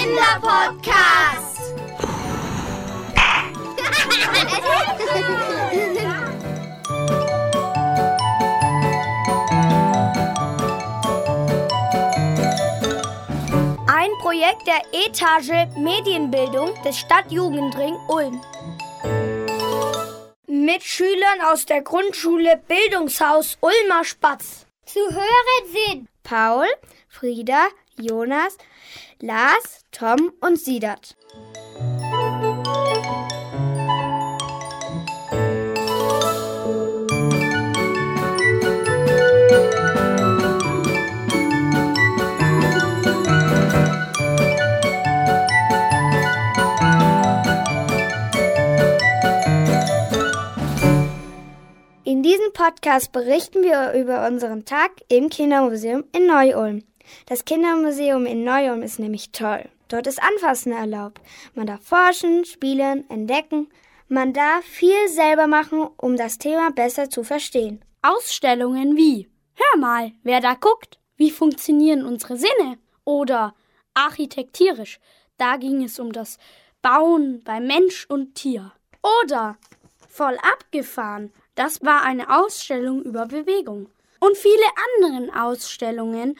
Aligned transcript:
Kinderpodcast. 0.00 1.74
Ein 13.86 14.10
Projekt 14.22 14.66
der 14.66 14.80
Etage 14.92 15.68
Medienbildung 15.76 16.70
des 16.82 16.98
Stadtjugendring 16.98 17.94
Ulm. 18.08 18.40
Mit 20.46 20.82
Schülern 20.82 21.42
aus 21.52 21.66
der 21.66 21.82
Grundschule 21.82 22.58
Bildungshaus 22.66 23.58
Ulmer 23.60 24.04
Spatz. 24.04 24.64
Zu 24.86 25.00
hören 25.00 25.66
sind 25.70 26.08
Paul, 26.22 26.68
Frieda, 27.06 27.68
Jonas, 27.96 28.56
Lars, 29.22 29.84
Tom 29.92 30.32
und 30.40 30.58
Siedert. 30.58 31.14
In 52.04 52.22
diesem 52.22 52.52
Podcast 52.54 53.12
berichten 53.12 53.62
wir 53.62 53.92
über 53.92 54.26
unseren 54.26 54.64
Tag 54.64 54.92
im 55.08 55.28
Kindermuseum 55.28 56.04
in 56.12 56.26
Neu-Ulm. 56.26 56.89
Das 57.26 57.44
Kindermuseum 57.44 58.26
in 58.26 58.44
Neu-Ulm 58.44 58.82
ist 58.82 58.98
nämlich 58.98 59.32
toll. 59.32 59.68
Dort 59.88 60.06
ist 60.06 60.22
Anfassen 60.22 60.72
erlaubt. 60.72 61.20
Man 61.54 61.66
darf 61.66 61.82
forschen, 61.82 62.44
spielen, 62.44 63.08
entdecken. 63.10 63.68
Man 64.08 64.32
darf 64.32 64.64
viel 64.64 65.08
selber 65.08 65.46
machen, 65.46 65.88
um 65.96 66.16
das 66.16 66.38
Thema 66.38 66.70
besser 66.70 67.10
zu 67.10 67.24
verstehen. 67.24 67.84
Ausstellungen 68.02 68.96
wie 68.96 69.28
Hör 69.54 69.80
mal, 69.80 70.12
wer 70.22 70.40
da 70.40 70.54
guckt. 70.54 70.98
Wie 71.16 71.30
funktionieren 71.30 72.06
unsere 72.06 72.36
Sinne? 72.36 72.78
Oder 73.04 73.54
architekturisch. 73.94 75.00
Da 75.36 75.56
ging 75.56 75.84
es 75.84 75.98
um 75.98 76.12
das 76.12 76.38
Bauen 76.80 77.42
bei 77.44 77.60
Mensch 77.60 78.06
und 78.08 78.34
Tier. 78.36 78.72
Oder 79.22 79.58
voll 80.08 80.38
abgefahren. 80.52 81.32
Das 81.54 81.82
war 81.82 82.02
eine 82.02 82.30
Ausstellung 82.30 83.02
über 83.02 83.26
Bewegung. 83.26 83.90
Und 84.18 84.36
viele 84.36 84.64
andere 84.96 85.42
Ausstellungen 85.42 86.38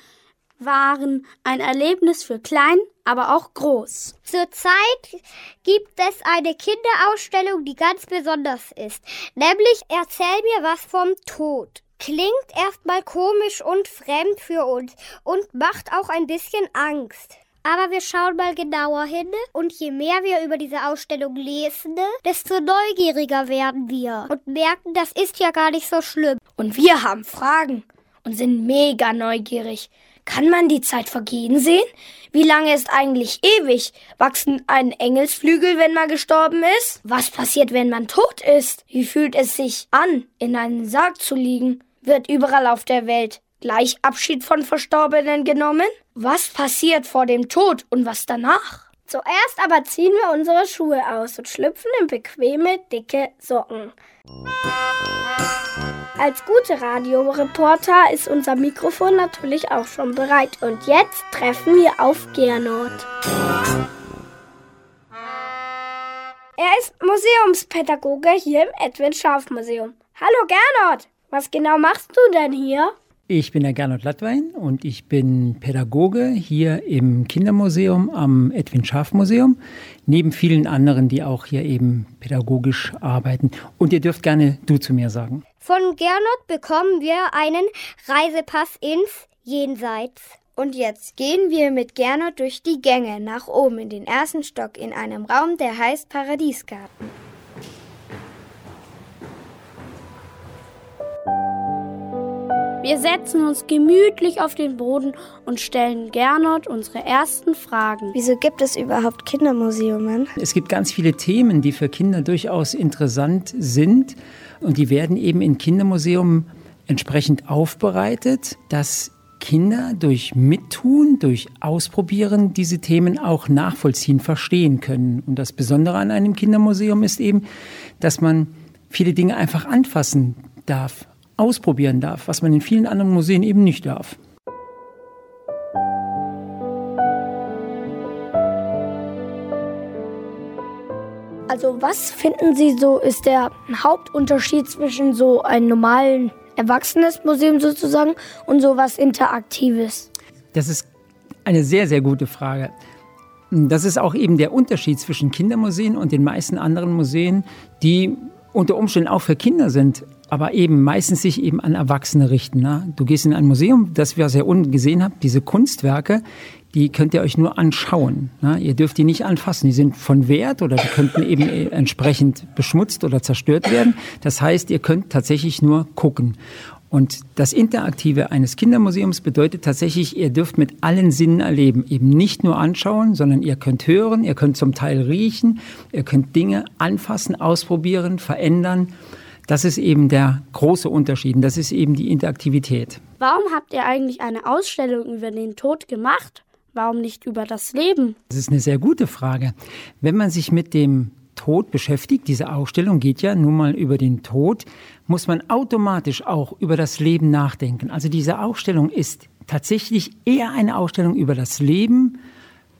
waren 0.60 1.26
ein 1.44 1.60
Erlebnis 1.60 2.22
für 2.22 2.38
klein, 2.38 2.78
aber 3.04 3.36
auch 3.36 3.54
groß. 3.54 4.14
Zurzeit 4.22 5.22
gibt 5.64 5.98
es 5.98 6.20
eine 6.22 6.54
Kinderausstellung, 6.54 7.64
die 7.64 7.74
ganz 7.74 8.06
besonders 8.06 8.72
ist. 8.72 9.02
Nämlich 9.34 9.80
Erzähl 9.88 10.26
mir 10.26 10.62
was 10.62 10.80
vom 10.80 11.14
Tod. 11.26 11.82
Klingt 11.98 12.30
erstmal 12.56 13.02
komisch 13.02 13.62
und 13.62 13.88
fremd 13.88 14.40
für 14.40 14.64
uns 14.64 14.94
und 15.24 15.52
macht 15.52 15.92
auch 15.92 16.08
ein 16.08 16.26
bisschen 16.26 16.66
Angst. 16.72 17.36
Aber 17.62 17.90
wir 17.90 18.00
schauen 18.00 18.36
mal 18.36 18.54
genauer 18.54 19.04
hin 19.04 19.30
und 19.52 19.72
je 19.72 19.90
mehr 19.90 20.22
wir 20.22 20.42
über 20.42 20.56
diese 20.56 20.86
Ausstellung 20.86 21.36
lesen, 21.36 21.96
desto 22.24 22.54
neugieriger 22.60 23.48
werden 23.48 23.90
wir 23.90 24.26
und 24.30 24.46
merken, 24.46 24.94
das 24.94 25.12
ist 25.12 25.38
ja 25.38 25.50
gar 25.50 25.70
nicht 25.70 25.86
so 25.86 26.00
schlimm. 26.00 26.38
Und 26.56 26.76
wir 26.78 27.02
haben 27.02 27.24
Fragen 27.24 27.82
und 28.24 28.32
sind 28.32 28.66
mega 28.66 29.12
neugierig. 29.12 29.90
Kann 30.32 30.48
man 30.48 30.68
die 30.68 30.80
Zeit 30.80 31.08
vergehen 31.08 31.58
sehen? 31.58 31.82
Wie 32.30 32.44
lange 32.44 32.72
ist 32.72 32.88
eigentlich 32.88 33.40
ewig? 33.42 33.92
Wachsen 34.16 34.62
ein 34.68 34.92
Engelsflügel, 34.92 35.76
wenn 35.76 35.92
man 35.92 36.08
gestorben 36.08 36.62
ist? 36.78 37.00
Was 37.02 37.32
passiert, 37.32 37.72
wenn 37.72 37.90
man 37.90 38.06
tot 38.06 38.40
ist? 38.40 38.84
Wie 38.86 39.04
fühlt 39.04 39.34
es 39.34 39.56
sich 39.56 39.88
an, 39.90 40.26
in 40.38 40.54
einem 40.54 40.84
Sarg 40.84 41.20
zu 41.20 41.34
liegen? 41.34 41.82
Wird 42.00 42.28
überall 42.28 42.68
auf 42.68 42.84
der 42.84 43.08
Welt 43.08 43.40
gleich 43.60 43.96
Abschied 44.02 44.44
von 44.44 44.62
Verstorbenen 44.62 45.42
genommen? 45.42 45.88
Was 46.14 46.48
passiert 46.48 47.08
vor 47.08 47.26
dem 47.26 47.48
Tod 47.48 47.84
und 47.90 48.06
was 48.06 48.24
danach? 48.24 48.84
Zuerst 49.06 49.58
aber 49.64 49.82
ziehen 49.82 50.12
wir 50.12 50.32
unsere 50.32 50.64
Schuhe 50.68 51.02
aus 51.10 51.38
und 51.40 51.48
schlüpfen 51.48 51.90
in 52.00 52.06
bequeme, 52.06 52.78
dicke 52.92 53.30
Socken. 53.40 53.92
Als 56.22 56.44
gute 56.44 56.82
Radioreporter 56.82 58.12
ist 58.12 58.28
unser 58.28 58.54
Mikrofon 58.54 59.16
natürlich 59.16 59.70
auch 59.70 59.86
schon 59.86 60.14
bereit. 60.14 60.50
Und 60.60 60.86
jetzt 60.86 61.24
treffen 61.32 61.74
wir 61.76 61.92
auf 61.98 62.30
Gernot. 62.34 62.92
Er 66.58 66.78
ist 66.78 66.92
Museumspädagoge 67.02 68.32
hier 68.32 68.64
im 68.64 68.68
Edwin 68.86 69.14
Scharf 69.14 69.48
Museum. 69.48 69.94
Hallo 70.14 70.46
Gernot, 70.46 71.08
was 71.30 71.50
genau 71.50 71.78
machst 71.78 72.10
du 72.10 72.20
denn 72.34 72.52
hier? 72.52 72.90
Ich 73.26 73.50
bin 73.52 73.62
der 73.62 73.72
Gernot 73.72 74.02
Lattwein 74.02 74.50
und 74.52 74.84
ich 74.84 75.06
bin 75.06 75.56
Pädagoge 75.58 76.28
hier 76.28 76.84
im 76.84 77.28
Kindermuseum 77.28 78.10
am 78.10 78.50
Edwin 78.50 78.84
Scharf 78.84 79.14
Museum, 79.14 79.56
neben 80.04 80.32
vielen 80.32 80.66
anderen, 80.66 81.08
die 81.08 81.22
auch 81.22 81.46
hier 81.46 81.62
eben 81.62 82.06
pädagogisch 82.20 82.92
arbeiten. 83.00 83.52
Und 83.78 83.94
ihr 83.94 84.00
dürft 84.00 84.22
gerne 84.22 84.58
du 84.66 84.76
zu 84.76 84.92
mir 84.92 85.08
sagen. 85.08 85.44
Von 85.62 85.94
Gernot 85.94 86.46
bekommen 86.46 87.02
wir 87.02 87.34
einen 87.34 87.66
Reisepass 88.06 88.76
ins 88.80 89.28
Jenseits. 89.42 90.22
Und 90.56 90.74
jetzt 90.74 91.16
gehen 91.16 91.50
wir 91.50 91.70
mit 91.70 91.94
Gernot 91.94 92.40
durch 92.40 92.62
die 92.62 92.80
Gänge 92.80 93.20
nach 93.20 93.46
oben 93.46 93.78
in 93.78 93.90
den 93.90 94.06
ersten 94.06 94.42
Stock 94.42 94.78
in 94.78 94.94
einem 94.94 95.26
Raum, 95.26 95.58
der 95.58 95.76
heißt 95.76 96.08
Paradiesgarten. 96.08 97.29
Wir 102.82 102.98
setzen 102.98 103.44
uns 103.46 103.66
gemütlich 103.66 104.40
auf 104.40 104.54
den 104.54 104.78
Boden 104.78 105.12
und 105.44 105.60
stellen 105.60 106.10
Gernot 106.12 106.66
unsere 106.66 107.04
ersten 107.04 107.54
Fragen. 107.54 108.10
Wieso 108.14 108.36
gibt 108.36 108.62
es 108.62 108.74
überhaupt 108.74 109.26
Kindermuseumen? 109.26 110.28
Es 110.36 110.54
gibt 110.54 110.70
ganz 110.70 110.90
viele 110.90 111.12
Themen, 111.12 111.60
die 111.60 111.72
für 111.72 111.90
Kinder 111.90 112.22
durchaus 112.22 112.72
interessant 112.72 113.54
sind 113.58 114.16
und 114.60 114.78
die 114.78 114.88
werden 114.88 115.18
eben 115.18 115.42
in 115.42 115.58
Kindermuseum 115.58 116.46
entsprechend 116.86 117.50
aufbereitet, 117.50 118.56
dass 118.70 119.12
Kinder 119.40 119.92
durch 119.98 120.34
Mittun, 120.34 121.18
durch 121.18 121.48
Ausprobieren 121.60 122.54
diese 122.54 122.78
Themen 122.78 123.18
auch 123.18 123.50
nachvollziehen, 123.50 124.20
verstehen 124.20 124.80
können. 124.80 125.22
Und 125.26 125.34
das 125.38 125.52
Besondere 125.52 125.98
an 125.98 126.10
einem 126.10 126.34
Kindermuseum 126.34 127.02
ist 127.02 127.20
eben, 127.20 127.42
dass 128.00 128.22
man 128.22 128.46
viele 128.88 129.12
Dinge 129.12 129.36
einfach 129.36 129.66
anfassen 129.66 130.34
darf, 130.64 131.06
ausprobieren 131.40 132.00
darf, 132.00 132.28
was 132.28 132.42
man 132.42 132.52
in 132.52 132.60
vielen 132.60 132.86
anderen 132.86 133.12
Museen 133.12 133.42
eben 133.42 133.64
nicht 133.64 133.86
darf. 133.86 134.16
Also 141.48 141.82
was 141.82 142.12
finden 142.12 142.54
Sie 142.54 142.76
so 142.78 142.98
ist 143.00 143.26
der 143.26 143.50
Hauptunterschied 143.74 144.68
zwischen 144.68 145.14
so 145.14 145.42
einem 145.42 145.66
normalen 145.66 146.30
Erwachsenes 146.56 147.24
Museum 147.24 147.58
sozusagen 147.58 148.14
und 148.46 148.60
so 148.60 148.76
was 148.76 148.98
Interaktives? 148.98 150.10
Das 150.52 150.68
ist 150.68 150.86
eine 151.44 151.64
sehr, 151.64 151.88
sehr 151.88 152.02
gute 152.02 152.26
Frage. 152.26 152.70
Das 153.50 153.84
ist 153.84 153.98
auch 153.98 154.14
eben 154.14 154.36
der 154.36 154.52
Unterschied 154.52 155.00
zwischen 155.00 155.32
Kindermuseen 155.32 155.96
und 155.96 156.12
den 156.12 156.22
meisten 156.22 156.56
anderen 156.56 156.92
Museen, 156.92 157.44
die 157.82 158.16
unter 158.52 158.76
Umständen 158.76 159.08
auch 159.08 159.22
für 159.22 159.36
Kinder 159.36 159.70
sind, 159.70 160.04
aber 160.30 160.54
eben 160.54 160.82
meistens 160.82 161.22
sich 161.22 161.42
eben 161.42 161.60
an 161.60 161.74
Erwachsene 161.74 162.30
richten. 162.30 162.60
Ne? 162.60 162.92
Du 162.96 163.04
gehst 163.04 163.26
in 163.26 163.34
ein 163.34 163.46
Museum, 163.46 163.90
das 163.94 164.16
wir 164.16 164.28
sehr 164.28 164.46
unten 164.46 164.70
gesehen 164.70 165.02
haben, 165.02 165.14
diese 165.22 165.40
Kunstwerke, 165.40 166.22
die 166.74 166.90
könnt 166.90 167.14
ihr 167.14 167.20
euch 167.20 167.36
nur 167.36 167.58
anschauen. 167.58 168.30
Ne? 168.40 168.58
Ihr 168.58 168.74
dürft 168.74 168.96
die 168.96 169.04
nicht 169.04 169.24
anfassen. 169.24 169.66
Die 169.66 169.72
sind 169.72 169.96
von 169.96 170.28
Wert 170.28 170.62
oder 170.62 170.76
die 170.76 170.86
könnten 170.86 171.22
eben 171.22 171.48
entsprechend 171.72 172.54
beschmutzt 172.54 173.02
oder 173.02 173.22
zerstört 173.22 173.70
werden. 173.70 173.94
Das 174.20 174.40
heißt, 174.40 174.70
ihr 174.70 174.78
könnt 174.78 175.10
tatsächlich 175.10 175.62
nur 175.62 175.88
gucken. 175.96 176.36
Und 176.88 177.20
das 177.36 177.52
Interaktive 177.52 178.32
eines 178.32 178.56
Kindermuseums 178.56 179.20
bedeutet 179.20 179.62
tatsächlich, 179.62 180.16
ihr 180.16 180.30
dürft 180.30 180.58
mit 180.58 180.74
allen 180.80 181.12
Sinnen 181.12 181.38
erleben. 181.38 181.84
Eben 181.88 182.08
nicht 182.08 182.42
nur 182.42 182.58
anschauen, 182.58 183.14
sondern 183.14 183.42
ihr 183.42 183.54
könnt 183.54 183.86
hören, 183.86 184.24
ihr 184.24 184.34
könnt 184.34 184.56
zum 184.56 184.74
Teil 184.74 185.02
riechen, 185.02 185.60
ihr 185.92 186.02
könnt 186.02 186.34
Dinge 186.34 186.64
anfassen, 186.78 187.40
ausprobieren, 187.40 188.18
verändern. 188.18 188.88
Das 189.50 189.64
ist 189.64 189.78
eben 189.78 190.08
der 190.08 190.42
große 190.52 190.88
Unterschied. 190.88 191.34
Und 191.34 191.42
das 191.42 191.56
ist 191.56 191.72
eben 191.72 191.94
die 191.94 192.12
Interaktivität. 192.12 193.00
Warum 193.18 193.42
habt 193.52 193.72
ihr 193.72 193.84
eigentlich 193.84 194.20
eine 194.20 194.46
Ausstellung 194.46 195.12
über 195.12 195.32
den 195.32 195.56
Tod 195.56 195.88
gemacht? 195.88 196.44
Warum 196.72 197.00
nicht 197.00 197.26
über 197.26 197.44
das 197.46 197.72
Leben? 197.72 198.14
Das 198.28 198.38
ist 198.38 198.50
eine 198.50 198.60
sehr 198.60 198.78
gute 198.78 199.08
Frage. 199.08 199.52
Wenn 200.00 200.14
man 200.14 200.30
sich 200.30 200.52
mit 200.52 200.72
dem 200.72 201.10
Tod 201.34 201.72
beschäftigt, 201.72 202.28
diese 202.28 202.52
Ausstellung 202.52 203.00
geht 203.00 203.22
ja 203.22 203.34
nun 203.34 203.56
mal 203.56 203.74
über 203.74 203.98
den 203.98 204.22
Tod, 204.22 204.66
muss 205.08 205.26
man 205.26 205.42
automatisch 205.50 206.24
auch 206.24 206.54
über 206.60 206.76
das 206.76 207.00
Leben 207.00 207.32
nachdenken. 207.32 207.90
Also 207.90 208.08
diese 208.08 208.38
Ausstellung 208.38 208.88
ist 208.88 209.26
tatsächlich 209.48 210.12
eher 210.24 210.52
eine 210.52 210.76
Ausstellung 210.76 211.16
über 211.16 211.34
das 211.34 211.58
Leben, 211.58 212.20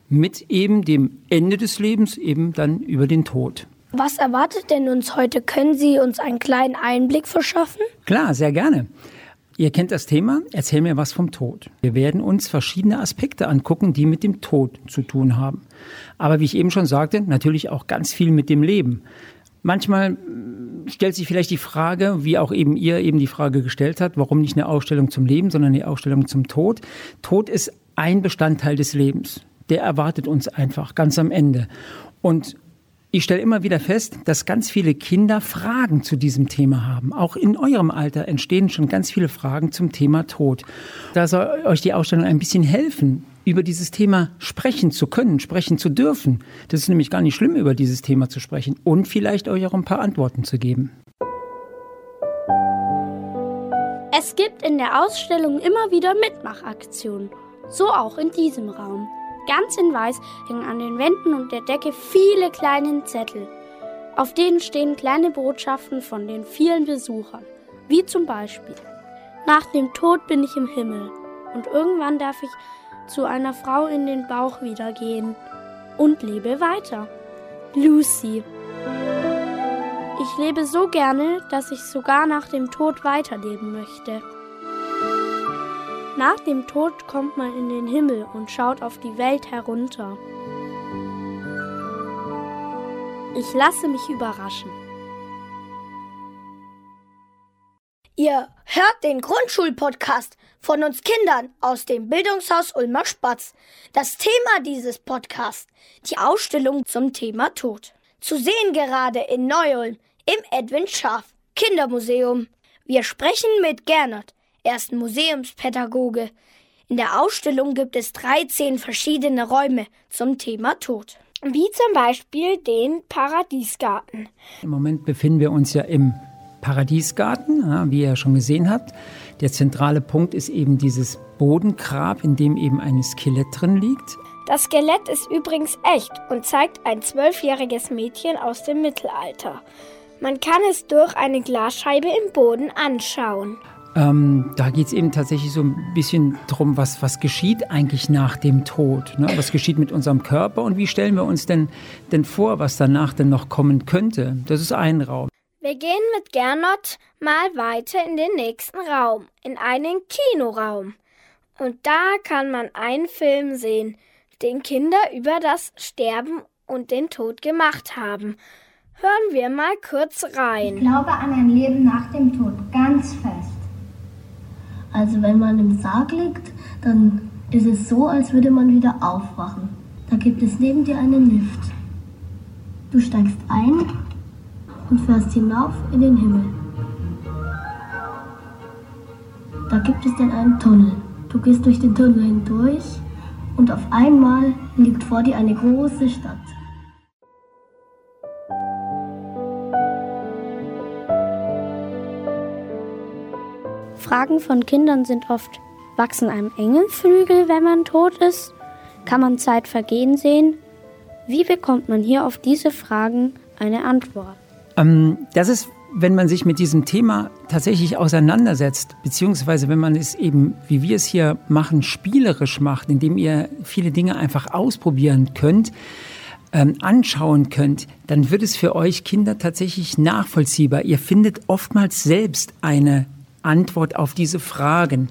mit 0.09 0.49
eben 0.49 0.83
dem 0.83 1.19
Ende 1.31 1.57
des 1.57 1.81
Lebens, 1.81 2.17
eben 2.17 2.53
dann 2.53 2.79
über 2.79 3.09
den 3.09 3.25
Tod. 3.25 3.67
Was 3.93 4.19
erwartet 4.19 4.71
denn 4.71 4.89
uns 4.89 5.17
heute? 5.17 5.43
Können 5.43 5.75
Sie 5.75 5.99
uns 5.99 6.21
einen 6.21 6.39
kleinen 6.39 6.77
Einblick 6.77 7.27
verschaffen? 7.27 7.83
Klar, 8.07 8.35
sehr 8.35 8.53
gerne. 8.53 8.87
Ihr 9.57 9.71
kennt 9.71 9.91
das 9.91 10.07
Thema, 10.07 10.41
erzähl 10.53 10.81
mir 10.81 10.97
was 10.97 11.13
vom 11.13 11.33
Tod. 11.33 11.69
Wir 11.83 11.95
werden 11.95 12.21
uns 12.21 12.49
verschiedene 12.49 13.01
Aspekte 13.01 13.49
angucken, 13.49 13.93
die 13.93 14.07
mit 14.07 14.23
dem 14.23 14.41
Tod 14.41 14.81
zu 14.89 15.03
tun 15.03 15.37
haben. 15.37 15.63
Aber 16.19 16.41
wie 16.41 16.45
ich 16.45 16.57
eben 16.57 16.71
schon 16.71 16.87
sagte, 16.87 17.21
natürlich 17.21 17.69
auch 17.69 17.87
ganz 17.87 18.13
viel 18.13 18.31
mit 18.31 18.49
dem 18.49 18.63
Leben. 18.63 19.03
Manchmal 19.63 20.17
stellt 20.87 21.15
sich 21.15 21.27
vielleicht 21.27 21.51
die 21.51 21.59
Frage, 21.59 22.25
wie 22.25 22.39
auch 22.39 22.53
eben 22.53 22.77
ihr 22.77 23.01
eben 23.01 23.19
die 23.19 23.27
Frage 23.27 23.63
gestellt 23.63 24.01
habt, 24.01 24.17
warum 24.17 24.41
nicht 24.41 24.57
eine 24.57 24.67
Ausstellung 24.67 25.11
zum 25.11 25.27
Leben, 25.27 25.51
sondern 25.51 25.75
eine 25.75 25.87
Ausstellung 25.87 26.27
zum 26.27 26.47
Tod. 26.47 26.81
Tod 27.21 27.51
ist 27.51 27.73
ein 27.97 28.23
Bestandteil 28.23 28.77
des 28.77 28.95
Lebens. 28.95 29.43
Der 29.69 29.83
erwartet 29.83 30.27
uns 30.27 30.49
einfach 30.49 30.95
ganz 30.95 31.19
am 31.19 31.31
Ende. 31.31 31.69
Und 32.23 32.57
ich 33.13 33.25
stelle 33.25 33.41
immer 33.41 33.65
wieder 33.65 33.81
fest, 33.81 34.19
dass 34.25 34.45
ganz 34.45 34.71
viele 34.71 34.95
Kinder 34.95 35.41
Fragen 35.41 36.05
zu 36.05 36.17
diesem 36.17 36.49
Thema 36.49 36.87
haben. 36.87 37.13
Auch 37.13 37.35
in 37.35 37.57
eurem 37.57 37.91
Alter 37.91 38.29
entstehen 38.29 38.69
schon 38.69 38.87
ganz 38.87 39.11
viele 39.11 39.29
Fragen 39.29 39.73
zum 39.73 39.91
Thema 39.91 40.29
Tod. 40.29 40.63
Da 41.13 41.27
soll 41.27 41.63
euch 41.65 41.81
die 41.81 41.93
Ausstellung 41.93 42.25
ein 42.25 42.39
bisschen 42.39 42.63
helfen, 42.63 43.25
über 43.45 43.65
dieses 43.65 43.91
Thema 43.91 44.31
sprechen 44.39 44.93
zu 44.93 45.09
können, 45.09 45.41
sprechen 45.41 45.77
zu 45.77 45.89
dürfen. 45.89 46.45
Das 46.69 46.83
ist 46.83 46.89
nämlich 46.89 47.11
gar 47.11 47.21
nicht 47.21 47.35
schlimm, 47.35 47.57
über 47.57 47.75
dieses 47.75 48.01
Thema 48.01 48.29
zu 48.29 48.39
sprechen 48.39 48.77
und 48.85 49.09
vielleicht 49.09 49.49
euch 49.49 49.67
auch 49.67 49.75
ein 49.75 49.85
paar 49.85 50.01
Antworten 50.01 50.45
zu 50.45 50.59
geben. 50.59 50.93
Es 54.17 54.37
gibt 54.37 54.63
in 54.63 54.79
der 54.79 55.03
Ausstellung 55.03 55.59
immer 55.59 55.91
wieder 55.91 56.15
Mitmachaktionen. 56.15 57.31
So 57.69 57.89
auch 57.89 58.19
in 58.19 58.31
diesem 58.31 58.69
Raum. 58.69 59.09
Ganz 59.47 59.77
in 59.77 59.93
Weiß 59.93 60.21
hängen 60.49 60.65
an 60.65 60.79
den 60.79 60.99
Wänden 60.99 61.35
und 61.35 61.53
der 61.53 61.63
Decke 61.63 61.93
viele 61.93 62.51
kleine 62.51 63.05
Zettel. 63.05 63.49
Auf 64.17 64.35
denen 64.35 64.61
stehen 64.61 64.97
kleine 64.97 65.31
Botschaften 65.31 66.03
von 66.03 66.29
den 66.29 66.45
vielen 66.45 66.85
Besuchern. 66.85 67.45
Wie 67.89 68.05
zum 68.05 68.27
Beispiel: 68.27 68.75
Nach 69.47 69.67
dem 69.73 69.93
Tod 69.95 70.27
bin 70.27 70.45
ich 70.45 70.57
im 70.57 70.67
Himmel 70.67 71.11
und 71.55 71.67
irgendwann 71.67 72.19
darf 72.19 72.37
ich 72.43 72.51
zu 73.09 73.25
einer 73.25 73.55
Frau 73.55 73.87
in 73.87 74.07
den 74.07 74.29
Bauch 74.29 74.63
wieder 74.63 74.93
gehen 74.93 75.35
und 75.99 76.23
lebe 76.23 76.61
weiter. 76.61 77.09
Lucy. 77.75 78.43
Ich 80.23 80.39
lebe 80.39 80.67
so 80.67 80.89
gerne, 80.89 81.43
dass 81.51 81.71
ich 81.71 81.81
sogar 81.81 82.27
nach 82.27 82.49
dem 82.49 82.71
Tod 82.71 83.05
weiterleben 83.05 83.73
möchte. 83.73 84.23
Nach 86.21 86.39
dem 86.41 86.67
Tod 86.67 87.07
kommt 87.07 87.39
man 87.39 87.57
in 87.57 87.71
den 87.71 87.87
Himmel 87.87 88.27
und 88.35 88.51
schaut 88.51 88.83
auf 88.83 88.99
die 88.99 89.17
Welt 89.17 89.51
herunter. 89.51 90.19
Ich 93.35 93.55
lasse 93.55 93.89
mich 93.89 94.07
überraschen. 94.07 94.71
Ihr 98.17 98.51
hört 98.67 99.03
den 99.03 99.23
Grundschulpodcast 99.23 100.37
von 100.61 100.85
uns 100.85 101.01
Kindern 101.01 101.55
aus 101.63 101.87
dem 101.87 102.11
Bildungshaus 102.11 102.77
Ulmer 102.77 103.07
Spatz. 103.07 103.55
Das 103.95 104.19
Thema 104.19 104.61
dieses 104.63 104.99
Podcasts, 104.99 105.69
die 106.11 106.19
Ausstellung 106.19 106.85
zum 106.85 107.15
Thema 107.15 107.49
Tod. 107.55 107.95
Zu 108.21 108.37
sehen 108.37 108.75
gerade 108.75 109.21
in 109.21 109.47
Neu-Ulm 109.47 109.97
im 110.27 110.45
Edwin 110.51 110.87
Scharf 110.87 111.33
Kindermuseum. 111.57 112.49
Wir 112.85 113.05
sprechen 113.05 113.49
mit 113.63 113.87
Gernot, 113.87 114.35
er 114.63 114.77
ist 114.77 114.93
Museumspädagoge. 114.93 116.31
In 116.89 116.97
der 116.97 117.21
Ausstellung 117.21 117.75
gibt 117.75 117.97
es 117.97 118.13
13 118.13 118.79
verschiedene 118.79 119.49
Räume 119.49 119.87
zum 120.09 120.39
Thema 120.39 120.75
Tod. 120.81 121.19
Wie 121.43 121.71
zum 121.73 121.95
Beispiel 121.95 122.59
den 122.59 123.03
Paradiesgarten. 123.09 124.29
Im 124.63 124.71
Moment 124.71 125.07
befinden 125.07 125.41
wir 125.41 125.53
uns 125.53 125.73
ja 125.73 125.83
im 125.83 126.13
Paradiesgarten, 126.61 127.91
wie 127.91 128.03
ihr 128.03 128.17
schon 128.17 128.35
gesehen 128.35 128.69
habt. 128.69 128.93
Der 129.41 129.51
zentrale 129.51 130.03
Punkt 130.03 130.35
ist 130.35 130.51
eben 130.51 130.77
dieses 130.77 131.19
Bodengrab, 131.39 132.23
in 132.23 132.37
dem 132.37 132.59
eben 132.59 132.81
ein 132.81 133.03
Skelett 133.03 133.47
drin 133.55 133.79
liegt. 133.79 134.19
Das 134.47 134.65
Skelett 134.65 135.09
ist 135.09 135.31
übrigens 135.31 135.79
echt 135.95 136.13
und 136.29 136.45
zeigt 136.45 136.85
ein 136.85 137.01
zwölfjähriges 137.01 137.91
Mädchen 137.91 138.37
aus 138.37 138.65
dem 138.65 138.83
Mittelalter. 138.83 139.63
Man 140.21 140.41
kann 140.41 140.61
es 140.71 140.87
durch 140.87 141.17
eine 141.17 141.41
Glasscheibe 141.41 142.09
im 142.09 142.33
Boden 142.33 142.71
anschauen. 142.73 143.57
Ähm, 143.97 144.53
da 144.57 144.71
geht 144.71 144.87
es 144.87 144.93
eben 144.93 145.11
tatsächlich 145.11 145.53
so 145.53 145.63
ein 145.63 145.77
bisschen 145.95 146.39
darum, 146.47 146.77
was, 146.77 147.03
was 147.03 147.19
geschieht 147.19 147.71
eigentlich 147.71 148.09
nach 148.09 148.37
dem 148.37 148.65
Tod. 148.65 149.19
Ne? 149.19 149.27
Was 149.37 149.51
geschieht 149.51 149.79
mit 149.79 149.91
unserem 149.91 150.23
Körper 150.23 150.63
und 150.63 150.77
wie 150.77 150.87
stellen 150.87 151.17
wir 151.17 151.25
uns 151.25 151.47
denn, 151.47 151.69
denn 152.13 152.25
vor, 152.25 152.59
was 152.59 152.77
danach 152.77 153.13
denn 153.13 153.29
noch 153.29 153.49
kommen 153.49 153.87
könnte? 153.87 154.37
Das 154.47 154.61
ist 154.61 154.73
ein 154.73 155.01
Raum. 155.01 155.29
Wir 155.61 155.75
gehen 155.75 155.91
mit 156.17 156.33
Gernot 156.33 156.99
mal 157.21 157.51
weiter 157.55 157.99
in 158.09 158.17
den 158.17 158.35
nächsten 158.37 158.79
Raum, 158.79 159.27
in 159.43 159.59
einen 159.59 160.01
Kinoraum. 160.09 160.95
Und 161.59 161.85
da 161.85 162.17
kann 162.25 162.51
man 162.51 162.71
einen 162.73 163.07
Film 163.09 163.57
sehen, 163.57 163.97
den 164.41 164.63
Kinder 164.63 164.97
über 165.15 165.39
das 165.41 165.73
Sterben 165.77 166.43
und 166.67 166.91
den 166.91 167.11
Tod 167.11 167.43
gemacht 167.43 167.97
haben. 167.97 168.37
Hören 168.95 169.33
wir 169.33 169.51
mal 169.51 169.75
kurz 169.87 170.25
rein. 170.37 170.77
Ich 170.77 170.81
glaube 170.81 171.11
an 171.11 171.33
ein 171.33 171.49
Leben 171.49 171.85
nach 171.85 172.11
dem 172.13 172.33
Tod 172.37 172.53
ganz 172.73 173.15
fest. 173.15 173.40
Also 174.93 175.23
wenn 175.23 175.39
man 175.39 175.59
im 175.59 175.79
Sarg 175.79 176.13
liegt, 176.13 176.53
dann 176.83 177.21
ist 177.51 177.67
es 177.67 177.89
so, 177.89 178.09
als 178.09 178.33
würde 178.33 178.51
man 178.51 178.69
wieder 178.69 178.97
aufwachen. 179.01 179.69
Da 180.09 180.17
gibt 180.17 180.43
es 180.43 180.59
neben 180.59 180.85
dir 180.85 180.99
einen 180.99 181.31
Lift. 181.31 181.71
Du 182.91 183.01
steigst 183.01 183.37
ein 183.49 183.87
und 184.91 185.01
fährst 185.03 185.33
hinauf 185.33 185.73
in 185.93 186.01
den 186.01 186.17
Himmel. 186.17 186.45
Da 189.71 189.79
gibt 189.79 190.05
es 190.05 190.17
dann 190.17 190.33
einen 190.33 190.59
Tunnel. 190.59 190.93
Du 191.29 191.41
gehst 191.41 191.65
durch 191.65 191.79
den 191.79 191.95
Tunnel 191.95 192.25
hindurch 192.25 192.99
und 193.57 193.71
auf 193.71 193.87
einmal 193.91 194.53
liegt 194.77 195.05
vor 195.05 195.23
dir 195.23 195.37
eine 195.37 195.55
große 195.55 196.09
Stadt. 196.09 196.39
Fragen 204.01 204.41
von 204.41 204.67
Kindern 204.67 205.05
sind 205.05 205.31
oft, 205.31 205.61
wachsen 205.97 206.29
einem 206.29 206.51
Engelflügel, 206.57 207.49
wenn 207.49 207.63
man 207.63 207.85
tot 207.85 208.19
ist? 208.19 208.53
Kann 209.05 209.21
man 209.21 209.39
Zeit 209.39 209.69
vergehen 209.69 210.17
sehen? 210.17 210.55
Wie 211.29 211.45
bekommt 211.45 211.89
man 211.89 212.03
hier 212.03 212.27
auf 212.27 212.39
diese 212.39 212.71
Fragen 212.71 213.35
eine 213.59 213.85
Antwort? 213.85 214.37
Ähm, 214.77 215.19
das 215.35 215.49
ist, 215.49 215.69
wenn 215.95 216.15
man 216.15 216.29
sich 216.29 216.45
mit 216.45 216.59
diesem 216.59 216.85
Thema 216.85 217.31
tatsächlich 217.49 217.97
auseinandersetzt, 217.97 218.97
beziehungsweise 219.05 219.69
wenn 219.69 219.79
man 219.79 219.95
es 219.95 220.15
eben, 220.15 220.55
wie 220.67 220.83
wir 220.83 220.97
es 220.97 221.05
hier 221.05 221.37
machen, 221.49 221.83
spielerisch 221.83 222.61
macht, 222.61 222.89
indem 222.89 223.19
ihr 223.19 223.49
viele 223.63 223.91
Dinge 223.91 224.17
einfach 224.17 224.53
ausprobieren 224.53 225.35
könnt, 225.35 225.73
ähm, 226.53 226.75
anschauen 226.81 227.51
könnt, 227.51 227.87
dann 228.07 228.31
wird 228.31 228.43
es 228.43 228.57
für 228.57 228.75
euch 228.75 229.05
Kinder 229.05 229.39
tatsächlich 229.39 229.99
nachvollziehbar. 229.99 230.83
Ihr 230.83 230.99
findet 230.99 231.43
oftmals 231.47 232.03
selbst 232.03 232.55
eine 232.61 233.07
Antwort 233.43 233.97
auf 233.97 234.15
diese 234.15 234.39
Fragen. 234.39 235.09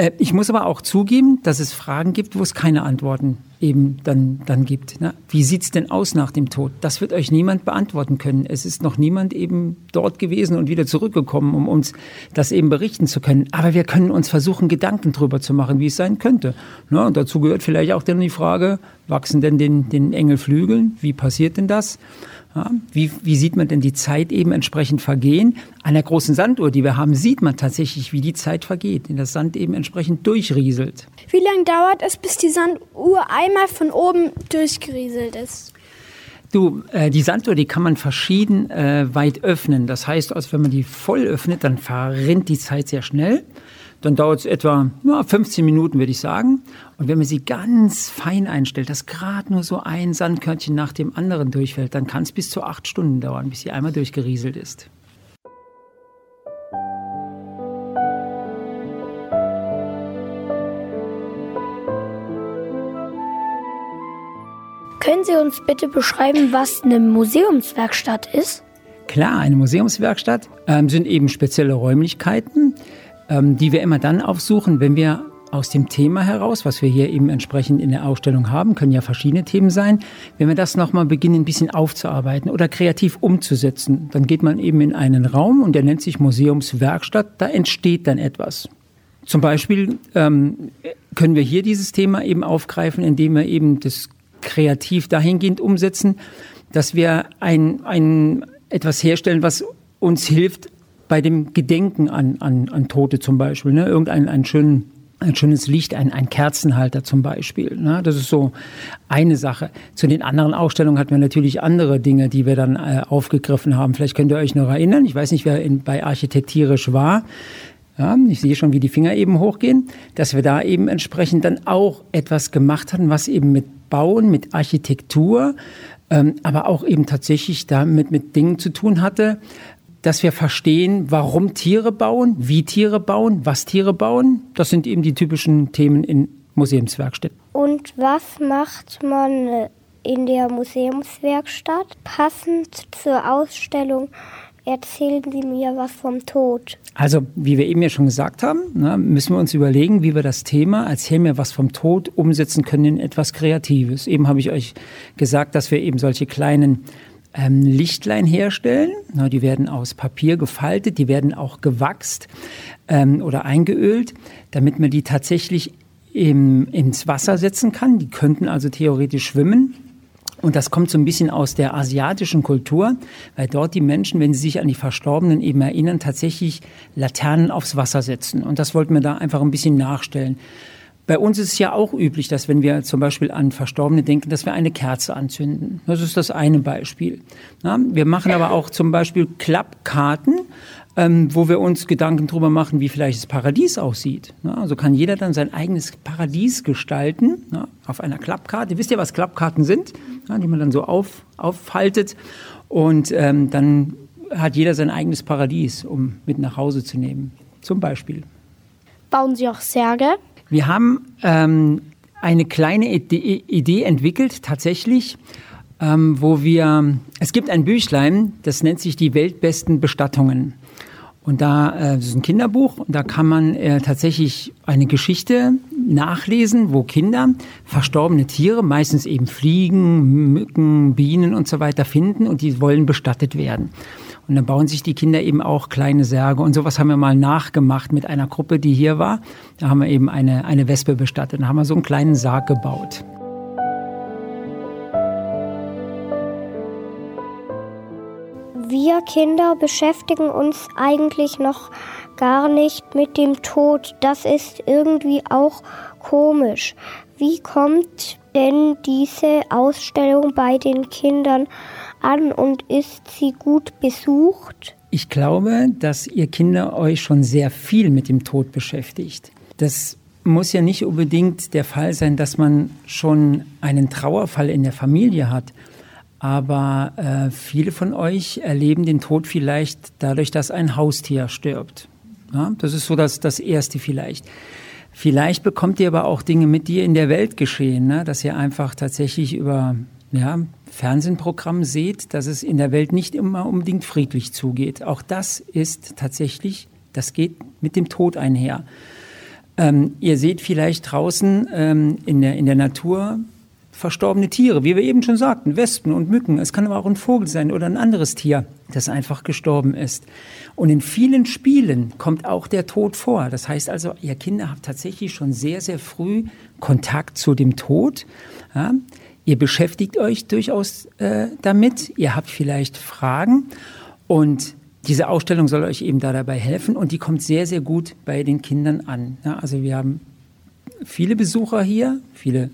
Äh, 0.00 0.12
ich 0.18 0.32
muss 0.32 0.48
aber 0.48 0.66
auch 0.66 0.80
zugeben, 0.80 1.40
dass 1.42 1.60
es 1.60 1.74
Fragen 1.74 2.14
gibt, 2.14 2.38
wo 2.38 2.42
es 2.42 2.54
keine 2.54 2.82
Antworten 2.82 3.36
eben 3.60 3.98
dann, 4.02 4.40
dann 4.46 4.64
gibt. 4.64 5.02
Ne? 5.02 5.12
Wie 5.28 5.44
sieht's 5.44 5.70
denn 5.70 5.90
aus 5.90 6.14
nach 6.14 6.30
dem 6.30 6.48
Tod? 6.48 6.72
Das 6.80 7.02
wird 7.02 7.12
euch 7.12 7.30
niemand 7.30 7.66
beantworten 7.66 8.16
können. 8.16 8.46
Es 8.46 8.64
ist 8.64 8.82
noch 8.82 8.96
niemand 8.96 9.34
eben 9.34 9.76
dort 9.92 10.18
gewesen 10.18 10.56
und 10.56 10.70
wieder 10.70 10.86
zurückgekommen, 10.86 11.54
um 11.54 11.68
uns 11.68 11.92
das 12.32 12.52
eben 12.52 12.70
berichten 12.70 13.06
zu 13.06 13.20
können. 13.20 13.48
Aber 13.52 13.74
wir 13.74 13.84
können 13.84 14.10
uns 14.10 14.30
versuchen, 14.30 14.68
Gedanken 14.68 15.12
darüber 15.12 15.40
zu 15.40 15.52
machen, 15.52 15.78
wie 15.78 15.86
es 15.86 15.96
sein 15.96 16.18
könnte. 16.18 16.54
Ne? 16.88 17.04
Und 17.04 17.18
dazu 17.18 17.40
gehört 17.40 17.62
vielleicht 17.62 17.92
auch 17.92 18.02
dann 18.02 18.20
die 18.20 18.30
Frage, 18.30 18.78
wachsen 19.08 19.42
denn 19.42 19.58
den, 19.58 19.90
den 19.90 20.14
Engel 20.14 20.38
Flügeln? 20.38 20.96
Wie 21.02 21.12
passiert 21.12 21.58
denn 21.58 21.68
das? 21.68 21.98
Ja, 22.54 22.68
wie, 22.92 23.12
wie 23.22 23.36
sieht 23.36 23.54
man 23.54 23.68
denn 23.68 23.80
die 23.80 23.92
Zeit 23.92 24.32
eben 24.32 24.50
entsprechend 24.50 25.00
vergehen? 25.00 25.58
An 25.84 25.94
der 25.94 26.02
großen 26.02 26.34
Sanduhr, 26.34 26.72
die 26.72 26.82
wir 26.82 26.96
haben, 26.96 27.14
sieht 27.14 27.42
man 27.42 27.56
tatsächlich, 27.56 28.12
wie 28.12 28.20
die 28.20 28.32
Zeit 28.32 28.64
vergeht, 28.64 29.08
wenn 29.08 29.16
das 29.16 29.32
Sand 29.32 29.56
eben 29.56 29.72
entsprechend 29.72 30.26
durchrieselt. 30.26 31.06
Wie 31.28 31.38
lange 31.38 31.64
dauert 31.64 32.02
es, 32.04 32.16
bis 32.16 32.38
die 32.38 32.48
Sanduhr 32.48 33.30
einmal 33.30 33.68
von 33.68 33.92
oben 33.92 34.30
durchgerieselt 34.48 35.36
ist? 35.36 35.74
Du, 36.52 36.82
äh, 36.90 37.10
die 37.10 37.22
Sanduhr, 37.22 37.54
die 37.54 37.66
kann 37.66 37.84
man 37.84 37.96
verschieden 37.96 38.68
äh, 38.70 39.06
weit 39.14 39.44
öffnen. 39.44 39.86
Das 39.86 40.08
heißt, 40.08 40.34
also 40.34 40.52
wenn 40.52 40.62
man 40.62 40.72
die 40.72 40.82
voll 40.82 41.22
öffnet, 41.26 41.62
dann 41.62 41.78
verrinnt 41.78 42.48
die 42.48 42.58
Zeit 42.58 42.88
sehr 42.88 43.02
schnell. 43.02 43.44
Dann 44.00 44.16
dauert 44.16 44.40
es 44.40 44.46
etwa 44.46 44.90
ja, 45.04 45.22
15 45.22 45.64
Minuten, 45.64 45.98
würde 45.98 46.10
ich 46.10 46.20
sagen. 46.20 46.62
Und 46.96 47.08
wenn 47.08 47.18
man 47.18 47.26
sie 47.26 47.44
ganz 47.44 48.08
fein 48.08 48.46
einstellt, 48.46 48.88
dass 48.88 49.04
gerade 49.04 49.52
nur 49.52 49.62
so 49.62 49.80
ein 49.80 50.14
Sandkörnchen 50.14 50.74
nach 50.74 50.92
dem 50.92 51.14
anderen 51.16 51.50
durchfällt, 51.50 51.94
dann 51.94 52.06
kann 52.06 52.22
es 52.22 52.32
bis 52.32 52.50
zu 52.50 52.62
acht 52.62 52.88
Stunden 52.88 53.20
dauern, 53.20 53.50
bis 53.50 53.60
sie 53.60 53.70
einmal 53.70 53.92
durchgerieselt 53.92 54.56
ist. 54.56 54.88
Können 65.00 65.24
Sie 65.24 65.34
uns 65.34 65.60
bitte 65.66 65.88
beschreiben, 65.88 66.52
was 66.52 66.82
eine 66.82 67.00
Museumswerkstatt 67.00 68.32
ist? 68.34 68.62
Klar, 69.10 69.40
eine 69.40 69.56
Museumswerkstatt 69.56 70.48
ähm, 70.68 70.88
sind 70.88 71.04
eben 71.04 71.28
spezielle 71.28 71.74
Räumlichkeiten, 71.74 72.76
ähm, 73.30 73.56
die 73.56 73.72
wir 73.72 73.80
immer 73.80 73.98
dann 73.98 74.20
aufsuchen, 74.20 74.80
wenn 74.80 74.96
wir 74.96 75.24
aus 75.50 75.68
dem 75.70 75.88
Thema 75.88 76.22
heraus, 76.22 76.64
was 76.64 76.80
wir 76.82 76.88
hier 76.88 77.08
eben 77.08 77.28
entsprechend 77.28 77.80
in 77.80 77.90
der 77.90 78.06
Ausstellung 78.06 78.50
haben, 78.50 78.74
können 78.74 78.92
ja 78.92 79.00
verschiedene 79.00 79.44
Themen 79.44 79.70
sein. 79.70 80.00
Wenn 80.38 80.48
wir 80.48 80.54
das 80.54 80.76
nochmal 80.76 81.06
beginnen, 81.06 81.36
ein 81.36 81.44
bisschen 81.44 81.70
aufzuarbeiten 81.70 82.50
oder 82.50 82.68
kreativ 82.68 83.18
umzusetzen, 83.20 84.08
dann 84.12 84.26
geht 84.26 84.42
man 84.42 84.58
eben 84.58 84.80
in 84.80 84.94
einen 84.94 85.26
Raum 85.26 85.62
und 85.62 85.72
der 85.72 85.82
nennt 85.82 86.02
sich 86.02 86.20
Museumswerkstatt. 86.20 87.40
Da 87.40 87.48
entsteht 87.48 88.06
dann 88.06 88.18
etwas. 88.18 88.68
Zum 89.26 89.40
Beispiel 89.40 89.98
ähm, 90.14 90.70
können 91.14 91.34
wir 91.34 91.42
hier 91.42 91.62
dieses 91.62 91.92
Thema 91.92 92.22
eben 92.24 92.44
aufgreifen, 92.44 93.02
indem 93.02 93.34
wir 93.34 93.46
eben 93.46 93.80
das 93.80 94.08
kreativ 94.40 95.08
dahingehend 95.08 95.60
umsetzen, 95.60 96.16
dass 96.72 96.94
wir 96.94 97.26
ein, 97.40 97.84
ein 97.84 98.46
etwas 98.68 99.02
herstellen, 99.02 99.42
was 99.42 99.64
uns 99.98 100.26
hilft 100.26 100.68
bei 101.10 101.20
dem 101.20 101.52
Gedenken 101.54 102.08
an, 102.08 102.36
an, 102.38 102.68
an 102.68 102.86
Tote 102.86 103.18
zum 103.18 103.36
Beispiel. 103.36 103.72
Ne? 103.72 103.84
Irgendeinen 103.84 104.28
einen 104.28 104.44
schönen 104.44 104.92
ein 105.18 105.36
schönes 105.36 105.66
Licht, 105.66 105.92
ein, 105.92 106.14
ein 106.14 106.30
Kerzenhalter 106.30 107.04
zum 107.04 107.20
Beispiel. 107.20 107.76
Ne? 107.76 108.00
Das 108.02 108.16
ist 108.16 108.30
so 108.30 108.52
eine 109.08 109.36
Sache. 109.36 109.70
Zu 109.94 110.06
den 110.06 110.22
anderen 110.22 110.54
Ausstellungen 110.54 110.98
hatten 110.98 111.10
wir 111.10 111.18
natürlich 111.18 111.62
andere 111.62 112.00
Dinge, 112.00 112.30
die 112.30 112.46
wir 112.46 112.56
dann 112.56 112.76
äh, 112.76 113.02
aufgegriffen 113.06 113.76
haben. 113.76 113.92
Vielleicht 113.92 114.16
könnt 114.16 114.30
ihr 114.30 114.38
euch 114.38 114.54
noch 114.54 114.70
erinnern. 114.70 115.04
Ich 115.04 115.14
weiß 115.14 115.32
nicht, 115.32 115.44
wer 115.44 115.60
in, 115.60 115.82
bei 115.82 116.02
Architektirisch 116.04 116.90
war. 116.92 117.24
Ja, 117.98 118.16
ich 118.28 118.40
sehe 118.40 118.54
schon, 118.54 118.72
wie 118.72 118.80
die 118.80 118.88
Finger 118.88 119.14
eben 119.14 119.40
hochgehen, 119.40 119.88
dass 120.14 120.32
wir 120.32 120.40
da 120.40 120.62
eben 120.62 120.88
entsprechend 120.88 121.44
dann 121.44 121.66
auch 121.66 122.02
etwas 122.12 122.50
gemacht 122.50 122.94
hatten, 122.94 123.10
was 123.10 123.28
eben 123.28 123.52
mit 123.52 123.90
Bauen, 123.90 124.30
mit 124.30 124.54
Architektur, 124.54 125.54
ähm, 126.08 126.36
aber 126.44 126.66
auch 126.66 126.82
eben 126.82 127.04
tatsächlich 127.04 127.66
damit 127.66 128.10
mit 128.10 128.36
Dingen 128.36 128.58
zu 128.58 128.70
tun 128.70 129.02
hatte, 129.02 129.38
dass 130.02 130.22
wir 130.22 130.32
verstehen, 130.32 131.10
warum 131.10 131.54
Tiere 131.54 131.92
bauen, 131.92 132.36
wie 132.38 132.64
Tiere 132.64 133.00
bauen, 133.00 133.40
was 133.44 133.64
Tiere 133.64 133.92
bauen. 133.92 134.42
Das 134.54 134.70
sind 134.70 134.86
eben 134.86 135.02
die 135.02 135.14
typischen 135.14 135.72
Themen 135.72 136.04
in 136.04 136.28
Museumswerkstätten. 136.54 137.38
Und 137.52 137.94
was 137.96 138.40
macht 138.40 139.02
man 139.02 139.68
in 140.02 140.26
der 140.26 140.50
Museumswerkstatt 140.50 141.96
passend 142.04 142.86
zur 142.92 143.30
Ausstellung? 143.30 144.08
Erzählen 144.66 145.22
Sie 145.32 145.42
mir 145.42 145.74
was 145.74 145.90
vom 145.90 146.24
Tod. 146.26 146.78
Also, 146.94 147.22
wie 147.34 147.56
wir 147.56 147.66
eben 147.66 147.80
ja 147.80 147.88
schon 147.88 148.04
gesagt 148.04 148.42
haben, 148.42 148.60
ne, 148.74 148.98
müssen 148.98 149.34
wir 149.34 149.40
uns 149.40 149.54
überlegen, 149.54 150.02
wie 150.02 150.14
wir 150.14 150.22
das 150.22 150.44
Thema 150.44 150.86
Erzähl 150.86 151.18
mir 151.18 151.38
was 151.38 151.50
vom 151.50 151.72
Tod 151.72 152.10
umsetzen 152.14 152.62
können 152.62 152.84
in 152.84 153.00
etwas 153.00 153.32
Kreatives. 153.32 154.06
Eben 154.06 154.28
habe 154.28 154.38
ich 154.38 154.50
euch 154.50 154.74
gesagt, 155.16 155.54
dass 155.54 155.70
wir 155.70 155.80
eben 155.80 155.98
solche 155.98 156.26
kleinen 156.26 156.84
ähm, 157.34 157.62
Lichtlein 157.62 158.26
herstellen. 158.26 158.90
Na, 159.14 159.28
die 159.28 159.42
werden 159.42 159.68
aus 159.68 159.94
Papier 159.94 160.36
gefaltet, 160.36 160.98
die 160.98 161.08
werden 161.08 161.34
auch 161.34 161.60
gewachst 161.60 162.28
ähm, 162.88 163.22
oder 163.22 163.44
eingeölt, 163.44 164.14
damit 164.50 164.78
man 164.78 164.90
die 164.90 165.02
tatsächlich 165.02 165.72
im, 166.12 166.66
ins 166.68 167.06
Wasser 167.06 167.38
setzen 167.38 167.72
kann. 167.72 167.98
Die 167.98 168.08
könnten 168.08 168.48
also 168.48 168.68
theoretisch 168.68 169.26
schwimmen. 169.26 169.74
Und 170.42 170.56
das 170.56 170.70
kommt 170.70 170.90
so 170.90 170.96
ein 170.96 171.04
bisschen 171.04 171.28
aus 171.28 171.54
der 171.54 171.74
asiatischen 171.74 172.42
Kultur, 172.42 172.96
weil 173.36 173.46
dort 173.46 173.74
die 173.74 173.82
Menschen, 173.82 174.20
wenn 174.20 174.32
sie 174.32 174.40
sich 174.40 174.60
an 174.60 174.68
die 174.68 174.74
Verstorbenen 174.74 175.42
eben 175.42 175.60
erinnern, 175.60 176.00
tatsächlich 176.00 176.62
Laternen 176.96 177.50
aufs 177.50 177.76
Wasser 177.76 178.00
setzen. 178.00 178.42
Und 178.42 178.58
das 178.58 178.74
wollten 178.74 178.94
wir 178.94 179.02
da 179.02 179.16
einfach 179.16 179.42
ein 179.42 179.50
bisschen 179.50 179.76
nachstellen. 179.76 180.38
Bei 181.10 181.18
uns 181.18 181.40
ist 181.40 181.54
es 181.54 181.58
ja 181.58 181.72
auch 181.72 181.92
üblich, 181.92 182.28
dass 182.28 182.46
wenn 182.46 182.62
wir 182.62 182.84
zum 182.84 183.00
Beispiel 183.00 183.32
an 183.32 183.50
Verstorbene 183.50 184.04
denken, 184.04 184.30
dass 184.30 184.46
wir 184.46 184.52
eine 184.52 184.70
Kerze 184.70 185.16
anzünden. 185.16 185.80
Das 185.84 186.02
ist 186.02 186.16
das 186.16 186.30
eine 186.30 186.60
Beispiel. 186.60 187.20
Ja, 187.64 187.80
wir 187.82 188.04
machen 188.04 188.30
aber 188.30 188.52
auch 188.52 188.70
zum 188.70 188.92
Beispiel 188.92 189.26
Klappkarten, 189.38 190.42
ähm, 190.94 191.34
wo 191.34 191.48
wir 191.48 191.58
uns 191.58 191.88
Gedanken 191.88 192.28
darüber 192.28 192.48
machen, 192.48 192.78
wie 192.78 192.88
vielleicht 192.88 193.18
das 193.18 193.26
Paradies 193.26 193.76
aussieht. 193.76 194.34
Ja, 194.44 194.54
also 194.54 194.76
kann 194.76 194.94
jeder 194.94 195.16
dann 195.16 195.32
sein 195.32 195.52
eigenes 195.52 195.90
Paradies 195.96 196.62
gestalten 196.62 197.44
ja, 197.52 197.66
auf 197.88 197.98
einer 197.98 198.18
Klappkarte. 198.18 198.78
Wisst 198.78 198.92
ihr, 198.92 198.98
was 198.98 199.12
Klappkarten 199.12 199.64
sind? 199.64 199.92
die 200.28 200.46
man 200.46 200.60
dann 200.60 200.70
so 200.70 200.84
auf, 200.84 201.24
aufhaltet 201.38 202.14
und 202.68 203.10
ähm, 203.10 203.50
dann 203.50 203.94
hat 204.30 204.54
jeder 204.54 204.76
sein 204.76 204.90
eigenes 204.90 205.24
Paradies, 205.24 205.84
um 205.84 206.20
mit 206.24 206.38
nach 206.38 206.56
Hause 206.56 206.84
zu 206.84 206.98
nehmen. 206.98 207.32
Zum 207.62 207.80
Beispiel. 207.80 208.22
Bauen 209.10 209.34
Sie 209.34 209.48
auch 209.48 209.60
Särge? 209.60 210.06
Wir 210.50 210.66
haben 210.66 211.06
ähm, 211.22 211.80
eine 212.20 212.44
kleine 212.44 212.92
Idee, 212.92 213.82
entwickelt, 213.82 214.42
tatsächlich, 214.42 215.16
ähm, 215.80 216.20
wo 216.20 216.42
wir, 216.42 216.98
es 217.20 217.32
gibt 217.32 217.48
ein 217.48 217.64
Büchlein, 217.64 218.32
das 218.42 218.62
nennt 218.62 218.80
sich 218.80 218.96
die 218.96 219.14
weltbesten 219.14 219.80
Bestattungen. 219.80 220.54
Und 221.22 221.40
da 221.40 221.70
äh, 221.70 221.96
das 221.96 222.06
ist 222.06 222.16
ein 222.16 222.22
Kinderbuch 222.22 222.78
und 222.78 222.94
da 222.94 223.02
kann 223.04 223.26
man 223.26 223.54
äh, 223.54 223.80
tatsächlich 223.80 224.52
eine 224.66 224.86
Geschichte 224.86 225.52
nachlesen, 225.86 226.72
wo 226.72 226.82
Kinder 226.82 227.28
verstorbene 227.64 228.26
Tiere, 228.26 228.64
meistens 228.64 229.06
eben 229.06 229.26
Fliegen, 229.26 230.32
Mücken, 230.32 230.94
Bienen 230.94 231.34
und 231.34 231.46
so 231.46 231.60
weiter 231.60 231.84
finden 231.84 232.26
und 232.26 232.40
die 232.40 232.60
wollen 232.60 232.86
bestattet 232.86 233.36
werden. 233.36 233.70
Und 234.28 234.36
dann 234.36 234.46
bauen 234.46 234.68
sich 234.68 234.82
die 234.82 234.94
Kinder 234.94 235.20
eben 235.20 235.42
auch 235.42 235.68
kleine 235.68 236.04
Särge. 236.04 236.42
Und 236.42 236.54
sowas 236.54 236.78
haben 236.78 236.88
wir 236.88 236.96
mal 236.96 237.16
nachgemacht 237.16 237.92
mit 237.92 238.06
einer 238.06 238.26
Gruppe, 238.26 238.58
die 238.58 238.72
hier 238.72 238.98
war. 238.98 239.20
Da 239.58 239.68
haben 239.68 239.80
wir 239.80 239.88
eben 239.88 240.08
eine, 240.08 240.44
eine 240.44 240.68
Wespe 240.68 240.94
bestattet. 240.94 241.40
Da 241.40 241.48
haben 241.48 241.56
wir 241.56 241.64
so 241.64 241.74
einen 241.74 241.82
kleinen 241.82 242.14
Sarg 242.14 242.46
gebaut. 242.46 243.04
Wir 248.68 249.02
Kinder 249.02 249.56
beschäftigen 249.56 250.30
uns 250.30 250.68
eigentlich 250.76 251.40
noch 251.40 251.72
gar 252.16 252.48
nicht 252.48 252.94
mit 252.94 253.16
dem 253.16 253.42
Tod. 253.42 253.96
Das 254.00 254.24
ist 254.24 254.62
irgendwie 254.66 255.22
auch 255.28 255.62
komisch. 255.98 256.76
Wie 257.16 257.40
kommt 257.40 258.18
denn 258.34 258.76
diese 258.86 259.42
Ausstellung 259.50 260.34
bei 260.34 260.58
den 260.58 260.88
Kindern 260.88 261.48
an 262.00 262.32
und 262.32 262.62
ist 262.68 263.02
sie 263.18 263.32
gut 263.38 263.78
besucht? 263.80 264.76
Ich 264.90 265.08
glaube, 265.08 265.68
dass 265.78 266.06
ihr 266.06 266.26
Kinder 266.26 266.76
euch 266.76 267.00
schon 267.00 267.22
sehr 267.22 267.50
viel 267.50 267.90
mit 267.90 268.08
dem 268.08 268.24
Tod 268.24 268.52
beschäftigt. 268.52 269.30
Das 269.56 269.96
muss 270.24 270.52
ja 270.52 270.62
nicht 270.62 270.84
unbedingt 270.84 271.54
der 271.54 271.64
Fall 271.64 271.94
sein, 271.94 272.16
dass 272.16 272.38
man 272.38 272.70
schon 272.86 273.44
einen 273.60 273.88
Trauerfall 273.88 274.50
in 274.50 274.62
der 274.62 274.72
Familie 274.72 275.30
hat. 275.30 275.52
Aber 276.18 276.92
äh, 276.96 277.30
viele 277.30 277.72
von 277.72 277.94
euch 277.94 278.38
erleben 278.38 278.84
den 278.84 279.00
Tod 279.00 279.26
vielleicht 279.26 279.92
dadurch, 280.00 280.30
dass 280.30 280.50
ein 280.50 280.76
Haustier 280.76 281.28
stirbt. 281.28 281.88
Ja, 282.34 282.52
das 282.58 282.74
ist 282.74 282.86
so 282.86 282.94
das, 282.94 283.20
das 283.20 283.40
Erste 283.40 283.78
vielleicht. 283.78 284.26
Vielleicht 284.92 285.42
bekommt 285.42 285.80
ihr 285.80 285.88
aber 285.88 286.04
auch 286.04 286.22
Dinge 286.22 286.46
mit, 286.46 286.68
die 286.68 286.80
in 286.80 286.94
der 286.94 287.08
Welt 287.08 287.36
geschehen, 287.36 287.86
ne? 287.86 288.04
dass 288.04 288.24
ihr 288.24 288.36
einfach 288.36 288.74
tatsächlich 288.74 289.34
über 289.34 289.76
ja, 290.12 290.40
Fernsehprogramm 290.70 291.64
seht, 291.64 292.14
dass 292.14 292.26
es 292.26 292.42
in 292.42 292.56
der 292.56 292.72
Welt 292.72 292.92
nicht 292.92 293.14
immer 293.14 293.46
unbedingt 293.46 293.84
friedlich 293.84 294.32
zugeht. 294.32 294.82
Auch 294.82 295.02
das 295.02 295.40
ist 295.40 295.96
tatsächlich, 295.96 296.68
das 296.92 297.12
geht 297.12 297.36
mit 297.60 297.76
dem 297.76 297.88
Tod 297.88 298.16
einher. 298.16 298.64
Ähm, 299.56 299.96
ihr 300.00 300.16
seht 300.16 300.40
vielleicht 300.40 300.90
draußen 300.90 301.48
ähm, 301.52 301.98
in, 302.06 302.20
der, 302.22 302.36
in 302.36 302.46
der 302.46 302.54
Natur 302.54 303.18
verstorbene 303.72 304.28
Tiere, 304.28 304.62
wie 304.62 304.76
wir 304.76 304.82
eben 304.82 305.02
schon 305.02 305.16
sagten, 305.16 305.56
Wespen 305.56 305.92
und 305.92 306.10
Mücken. 306.10 306.38
Es 306.38 306.52
kann 306.52 306.66
aber 306.66 306.76
auch 306.76 306.86
ein 306.86 306.96
Vogel 306.96 307.26
sein 307.26 307.50
oder 307.50 307.66
ein 307.66 307.76
anderes 307.76 308.14
Tier, 308.14 308.44
das 308.72 308.88
einfach 308.88 309.24
gestorben 309.24 309.74
ist. 309.74 310.04
Und 310.54 310.68
in 310.68 310.80
vielen 310.80 311.24
Spielen 311.24 311.94
kommt 311.96 312.26
auch 312.26 312.46
der 312.46 312.66
Tod 312.66 312.94
vor. 312.94 313.30
Das 313.30 313.48
heißt 313.48 313.70
also, 313.70 313.94
ihr 314.02 314.14
Kinder 314.16 314.50
habt 314.50 314.64
tatsächlich 314.64 315.14
schon 315.14 315.32
sehr, 315.32 315.60
sehr 315.60 315.78
früh 315.78 316.24
Kontakt 316.60 317.16
zu 317.16 317.34
dem 317.34 317.56
Tod. 317.56 318.06
Ja? 318.54 318.74
Ihr 319.24 319.38
beschäftigt 319.38 319.98
euch 319.98 320.26
durchaus 320.26 320.86
äh, 320.98 321.28
damit, 321.42 321.92
ihr 321.96 322.16
habt 322.16 322.30
vielleicht 322.30 322.76
Fragen 322.76 323.44
und 324.06 324.54
diese 324.86 325.08
Ausstellung 325.08 325.46
soll 325.46 325.62
euch 325.64 325.82
eben 325.82 326.00
da 326.00 326.12
dabei 326.12 326.38
helfen 326.38 326.76
und 326.76 326.92
die 326.92 326.98
kommt 326.98 327.22
sehr, 327.22 327.46
sehr 327.46 327.60
gut 327.60 327.94
bei 328.04 328.22
den 328.22 328.40
Kindern 328.42 328.82
an. 328.86 329.18
Ja, 329.24 329.38
also 329.38 329.62
wir 329.62 329.76
haben 329.76 330.00
viele 330.84 331.16
Besucher 331.16 331.62
hier, 331.62 332.00
viele 332.14 332.50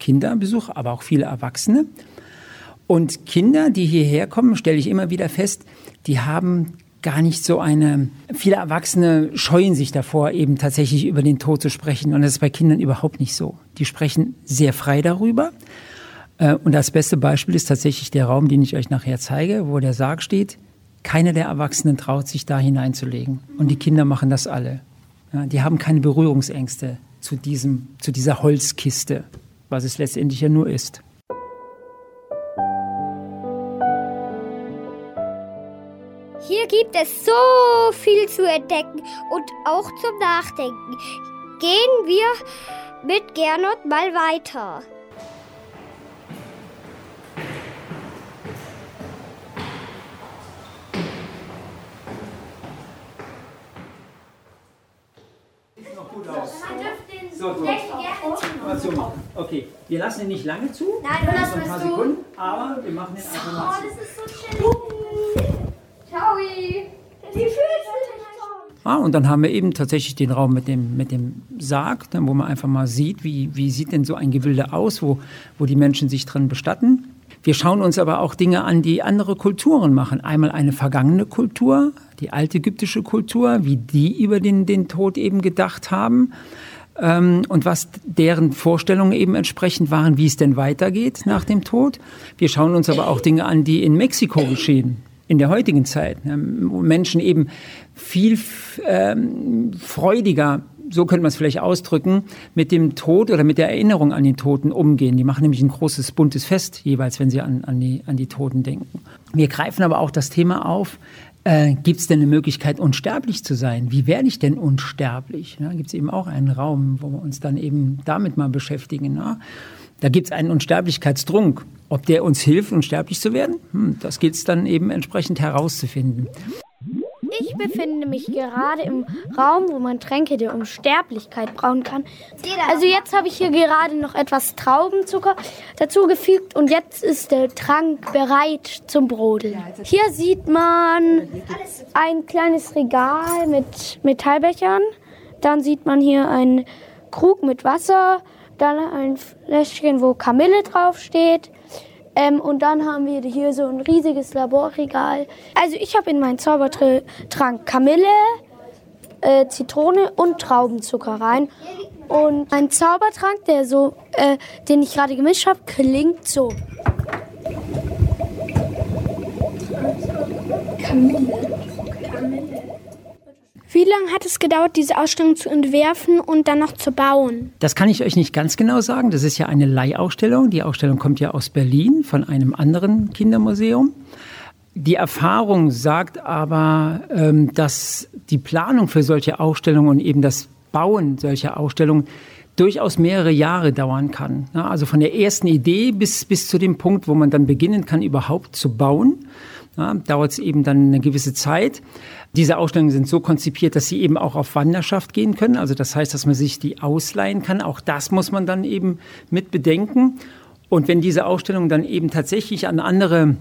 Kinderbesucher, 0.00 0.76
aber 0.76 0.92
auch 0.92 1.02
viele 1.02 1.26
Erwachsene. 1.26 1.86
Und 2.86 3.24
Kinder, 3.24 3.70
die 3.70 3.86
hierher 3.86 4.26
kommen, 4.26 4.56
stelle 4.56 4.76
ich 4.76 4.88
immer 4.88 5.10
wieder 5.10 5.28
fest, 5.28 5.64
die 6.06 6.20
haben 6.20 6.74
gar 7.04 7.22
nicht 7.22 7.44
so 7.44 7.60
eine, 7.60 8.08
viele 8.32 8.56
Erwachsene 8.56 9.30
scheuen 9.34 9.76
sich 9.76 9.92
davor, 9.92 10.32
eben 10.32 10.58
tatsächlich 10.58 11.06
über 11.06 11.22
den 11.22 11.38
Tod 11.38 11.62
zu 11.62 11.70
sprechen. 11.70 12.14
Und 12.14 12.22
das 12.22 12.32
ist 12.32 12.38
bei 12.40 12.50
Kindern 12.50 12.80
überhaupt 12.80 13.20
nicht 13.20 13.36
so. 13.36 13.56
Die 13.78 13.84
sprechen 13.84 14.34
sehr 14.42 14.72
frei 14.72 15.02
darüber. 15.02 15.52
Äh, 16.38 16.54
und 16.54 16.72
das 16.72 16.90
beste 16.90 17.16
Beispiel 17.16 17.54
ist 17.54 17.66
tatsächlich 17.66 18.10
der 18.10 18.26
Raum, 18.26 18.48
den 18.48 18.62
ich 18.62 18.74
euch 18.74 18.90
nachher 18.90 19.20
zeige, 19.20 19.68
wo 19.68 19.78
der 19.78 19.92
Sarg 19.92 20.22
steht. 20.22 20.58
Keiner 21.04 21.32
der 21.32 21.44
Erwachsenen 21.44 21.96
traut 21.96 22.26
sich 22.26 22.46
da 22.46 22.58
hineinzulegen. 22.58 23.40
Und 23.58 23.68
die 23.68 23.76
Kinder 23.76 24.04
machen 24.04 24.30
das 24.30 24.46
alle. 24.46 24.80
Die 25.32 25.62
haben 25.62 25.78
keine 25.78 26.00
Berührungsängste 26.00 26.96
zu, 27.20 27.36
diesem, 27.36 27.88
zu 28.00 28.12
dieser 28.12 28.42
Holzkiste, 28.42 29.24
was 29.68 29.84
es 29.84 29.98
letztendlich 29.98 30.40
ja 30.40 30.48
nur 30.48 30.68
ist. 30.68 31.02
Hier 36.46 36.66
gibt 36.66 36.94
es 36.94 37.24
so 37.24 37.92
viel 37.92 38.28
zu 38.28 38.46
entdecken 38.46 39.02
und 39.30 39.50
auch 39.64 39.90
zum 40.02 40.18
Nachdenken. 40.18 40.98
Gehen 41.58 42.04
wir 42.04 42.26
mit 43.02 43.34
Gernot 43.34 43.86
mal 43.86 44.12
weiter. 44.12 44.82
So, 57.32 57.54
so 58.78 58.90
machen. 58.92 59.22
Okay, 59.34 59.68
wir 59.88 59.98
lassen 59.98 60.22
ihn 60.22 60.28
nicht 60.28 60.44
lange 60.44 60.70
zu. 60.72 61.00
Nein, 61.02 61.26
du 61.26 61.40
lassen 61.40 61.60
ein 61.62 61.68
paar. 61.68 61.80
Sekunden, 61.80 62.24
aber 62.36 62.84
wir 62.84 62.92
machen 62.92 63.16
ihn 63.16 63.22
einfach 63.22 63.52
mal 63.52 63.80
zu. 63.80 63.88
das 63.88 64.06
ist 64.06 64.16
so 64.16 64.24
chillig. 64.26 64.94
Ciao. 66.14 66.36
Wie 66.36 66.90
fühlst 67.32 67.56
du 67.56 67.92
dich? 67.92 68.24
Ah, 68.84 68.96
und 68.96 69.12
dann 69.12 69.28
haben 69.28 69.42
wir 69.42 69.50
eben 69.50 69.72
tatsächlich 69.72 70.14
den 70.14 70.30
Raum 70.30 70.52
mit 70.52 70.68
dem, 70.68 70.96
mit 70.96 71.10
dem 71.10 71.42
Sarg, 71.58 72.10
dann, 72.10 72.28
wo 72.28 72.34
man 72.34 72.46
einfach 72.46 72.68
mal 72.68 72.86
sieht, 72.86 73.24
wie, 73.24 73.48
wie 73.54 73.70
sieht 73.70 73.92
denn 73.92 74.04
so 74.04 74.14
ein 74.14 74.30
Gewilde 74.30 74.74
aus, 74.74 75.02
wo, 75.02 75.18
wo 75.58 75.64
die 75.64 75.74
Menschen 75.74 76.10
sich 76.10 76.26
drin 76.26 76.48
bestatten. 76.48 77.04
Wir 77.42 77.54
schauen 77.54 77.80
uns 77.80 77.98
aber 77.98 78.20
auch 78.20 78.34
Dinge 78.34 78.64
an, 78.64 78.82
die 78.82 79.02
andere 79.02 79.36
Kulturen 79.36 79.94
machen. 79.94 80.20
Einmal 80.20 80.50
eine 80.50 80.72
vergangene 80.72 81.24
Kultur, 81.24 81.92
die 82.20 82.32
altägyptische 82.32 83.02
Kultur, 83.02 83.64
wie 83.64 83.76
die 83.76 84.22
über 84.22 84.40
den, 84.40 84.66
den 84.66 84.86
Tod 84.86 85.16
eben 85.16 85.40
gedacht 85.40 85.90
haben 85.90 86.32
ähm, 86.98 87.42
und 87.48 87.64
was 87.64 87.88
deren 88.04 88.52
Vorstellungen 88.52 89.12
eben 89.12 89.34
entsprechend 89.34 89.90
waren, 89.90 90.16
wie 90.16 90.26
es 90.26 90.36
denn 90.36 90.56
weitergeht 90.56 91.22
nach 91.24 91.44
dem 91.44 91.64
Tod. 91.64 91.98
Wir 92.38 92.48
schauen 92.48 92.74
uns 92.74 92.88
aber 92.88 93.08
auch 93.08 93.20
Dinge 93.20 93.44
an, 93.44 93.64
die 93.64 93.82
in 93.82 93.94
Mexiko 93.94 94.44
geschehen, 94.46 94.98
in 95.26 95.38
der 95.38 95.48
heutigen 95.48 95.84
Zeit, 95.84 96.18
wo 96.24 96.82
Menschen 96.82 97.20
eben 97.20 97.48
viel 97.94 98.38
ähm, 98.86 99.72
freudiger 99.78 100.62
so 100.90 101.06
könnte 101.06 101.22
man 101.22 101.28
es 101.28 101.36
vielleicht 101.36 101.60
ausdrücken, 101.60 102.24
mit 102.54 102.70
dem 102.70 102.94
Tod 102.94 103.30
oder 103.30 103.42
mit 103.42 103.58
der 103.58 103.70
Erinnerung 103.70 104.12
an 104.12 104.22
den 104.22 104.36
Toten 104.36 104.70
umgehen. 104.70 105.16
Die 105.16 105.24
machen 105.24 105.42
nämlich 105.42 105.62
ein 105.62 105.68
großes, 105.68 106.12
buntes 106.12 106.44
Fest 106.44 106.82
jeweils, 106.84 107.18
wenn 107.18 107.30
sie 107.30 107.40
an, 107.40 107.64
an, 107.64 107.80
die, 107.80 108.02
an 108.06 108.16
die 108.16 108.26
Toten 108.26 108.62
denken. 108.62 109.00
Wir 109.32 109.48
greifen 109.48 109.82
aber 109.82 109.98
auch 109.98 110.10
das 110.10 110.30
Thema 110.30 110.66
auf, 110.66 110.98
äh, 111.44 111.74
Gibt 111.74 112.00
es 112.00 112.06
denn 112.06 112.20
eine 112.20 112.26
Möglichkeit, 112.26 112.80
unsterblich 112.80 113.44
zu 113.44 113.54
sein? 113.54 113.92
Wie 113.92 114.06
werde 114.06 114.26
ich 114.26 114.38
denn 114.38 114.54
unsterblich? 114.54 115.58
Ja, 115.60 115.74
Gibt 115.74 115.88
es 115.88 115.94
eben 115.94 116.08
auch 116.08 116.26
einen 116.26 116.48
Raum, 116.48 117.02
wo 117.02 117.10
wir 117.10 117.20
uns 117.20 117.38
dann 117.38 117.58
eben 117.58 117.98
damit 118.06 118.38
mal 118.38 118.48
beschäftigen. 118.48 119.16
Ja? 119.16 119.38
Da 120.04 120.10
gibt 120.10 120.26
es 120.26 120.32
einen 120.32 120.50
Unsterblichkeitsdrunk. 120.50 121.64
Ob 121.88 122.04
der 122.04 122.24
uns 122.24 122.42
hilft, 122.42 122.72
unsterblich 122.72 123.18
zu 123.22 123.32
werden, 123.32 123.56
hm, 123.72 123.98
das 124.02 124.18
gilt 124.18 124.34
es 124.34 124.44
dann 124.44 124.66
eben 124.66 124.90
entsprechend 124.90 125.40
herauszufinden. 125.40 126.28
Ich 127.40 127.56
befinde 127.56 128.06
mich 128.06 128.26
gerade 128.26 128.82
im 128.82 129.06
Raum, 129.38 129.64
wo 129.70 129.78
man 129.78 130.00
Tränke 130.00 130.36
der 130.36 130.54
Unsterblichkeit 130.54 131.54
brauen 131.54 131.84
kann. 131.84 132.04
Also 132.68 132.84
jetzt 132.84 133.16
habe 133.16 133.28
ich 133.28 133.38
hier 133.38 133.50
gerade 133.50 133.96
noch 133.96 134.14
etwas 134.14 134.54
Traubenzucker 134.56 135.36
dazugefügt 135.78 136.54
und 136.54 136.70
jetzt 136.70 137.02
ist 137.02 137.30
der 137.30 137.48
Trank 137.48 138.12
bereit 138.12 138.82
zum 138.86 139.08
Brodeln. 139.08 139.56
Hier 139.84 140.10
sieht 140.10 140.46
man 140.46 141.28
ein 141.94 142.26
kleines 142.26 142.76
Regal 142.76 143.46
mit 143.46 144.00
Metallbechern. 144.02 144.82
Dann 145.40 145.62
sieht 145.62 145.86
man 145.86 146.02
hier 146.02 146.28
einen 146.28 146.66
Krug 147.10 147.42
mit 147.42 147.64
Wasser, 147.64 148.22
dann 148.58 148.78
ein 148.78 149.16
Fläschchen, 149.16 150.00
wo 150.00 150.14
Kamille 150.14 150.62
draufsteht. 150.62 151.50
Ähm, 152.16 152.40
und 152.40 152.60
dann 152.60 152.86
haben 152.86 153.06
wir 153.06 153.20
hier 153.22 153.52
so 153.52 153.66
ein 153.66 153.80
riesiges 153.80 154.34
Laborregal. 154.34 155.26
Also 155.60 155.76
ich 155.76 155.96
habe 155.96 156.10
in 156.10 156.20
meinen 156.20 156.38
Zaubertrank 156.38 157.66
Kamille, 157.66 158.06
äh, 159.20 159.48
Zitrone 159.48 160.12
und 160.14 160.38
Traubenzucker 160.40 161.20
rein. 161.20 161.48
Und 162.08 162.52
ein 162.52 162.70
Zaubertrank, 162.70 163.44
der 163.46 163.64
so, 163.64 163.94
äh, 164.12 164.36
den 164.68 164.82
ich 164.82 164.94
gerade 164.94 165.16
gemischt 165.16 165.46
habe, 165.46 165.60
klingt 165.66 166.28
so. 166.28 166.50
Wie 173.74 173.82
lange 173.82 174.12
hat 174.14 174.24
es 174.24 174.38
gedauert, 174.38 174.76
diese 174.76 174.96
Ausstellung 174.96 175.34
zu 175.34 175.50
entwerfen 175.50 176.20
und 176.20 176.46
dann 176.46 176.60
noch 176.60 176.72
zu 176.72 176.92
bauen? 176.92 177.52
Das 177.58 177.74
kann 177.74 177.88
ich 177.88 178.04
euch 178.04 178.14
nicht 178.14 178.32
ganz 178.32 178.56
genau 178.56 178.80
sagen. 178.80 179.10
Das 179.10 179.24
ist 179.24 179.36
ja 179.36 179.46
eine 179.46 179.66
Leihausstellung. 179.66 180.48
Die 180.48 180.62
Ausstellung 180.62 181.00
kommt 181.00 181.18
ja 181.18 181.32
aus 181.32 181.50
Berlin 181.50 182.04
von 182.04 182.22
einem 182.22 182.54
anderen 182.54 183.12
Kindermuseum. 183.12 183.92
Die 184.76 184.94
Erfahrung 184.94 185.72
sagt 185.72 186.18
aber, 186.18 187.00
ähm, 187.10 187.52
dass 187.52 188.08
die 188.30 188.38
Planung 188.38 188.86
für 188.86 189.02
solche 189.02 189.40
Ausstellungen 189.40 189.88
und 189.88 189.98
eben 189.98 190.22
das 190.22 190.46
Bauen 190.70 191.18
solcher 191.18 191.58
Ausstellungen 191.58 192.06
durchaus 192.56 192.98
mehrere 192.98 193.30
Jahre 193.30 193.72
dauern 193.72 194.10
kann. 194.10 194.48
Also 194.52 194.86
von 194.86 195.00
der 195.00 195.14
ersten 195.14 195.46
Idee 195.46 195.92
bis, 195.92 196.24
bis 196.24 196.48
zu 196.48 196.58
dem 196.58 196.78
Punkt, 196.78 197.08
wo 197.08 197.14
man 197.14 197.30
dann 197.30 197.46
beginnen 197.46 197.84
kann, 197.86 198.02
überhaupt 198.02 198.54
zu 198.54 198.76
bauen, 198.76 199.26
ja, 199.76 199.94
dauert 199.94 200.32
es 200.32 200.38
eben 200.38 200.62
dann 200.62 200.88
eine 200.88 201.00
gewisse 201.00 201.34
Zeit. 201.34 201.82
Diese 202.36 202.58
Ausstellungen 202.58 202.92
sind 202.92 203.08
so 203.08 203.20
konzipiert, 203.20 203.74
dass 203.74 203.88
sie 203.88 204.00
eben 204.02 204.16
auch 204.16 204.36
auf 204.36 204.54
Wanderschaft 204.54 205.12
gehen 205.12 205.36
können. 205.36 205.56
Also 205.56 205.74
das 205.74 205.96
heißt, 205.96 206.14
dass 206.14 206.26
man 206.26 206.34
sich 206.34 206.58
die 206.58 206.80
ausleihen 206.80 207.42
kann. 207.42 207.60
Auch 207.60 207.80
das 207.80 208.10
muss 208.10 208.30
man 208.30 208.46
dann 208.46 208.62
eben 208.64 208.98
mit 209.30 209.50
bedenken. 209.50 210.20
Und 210.68 210.88
wenn 210.88 211.00
diese 211.00 211.26
Ausstellungen 211.26 211.68
dann 211.68 211.84
eben 211.84 212.10
tatsächlich 212.10 212.68
an 212.68 212.78
andere 212.78 213.36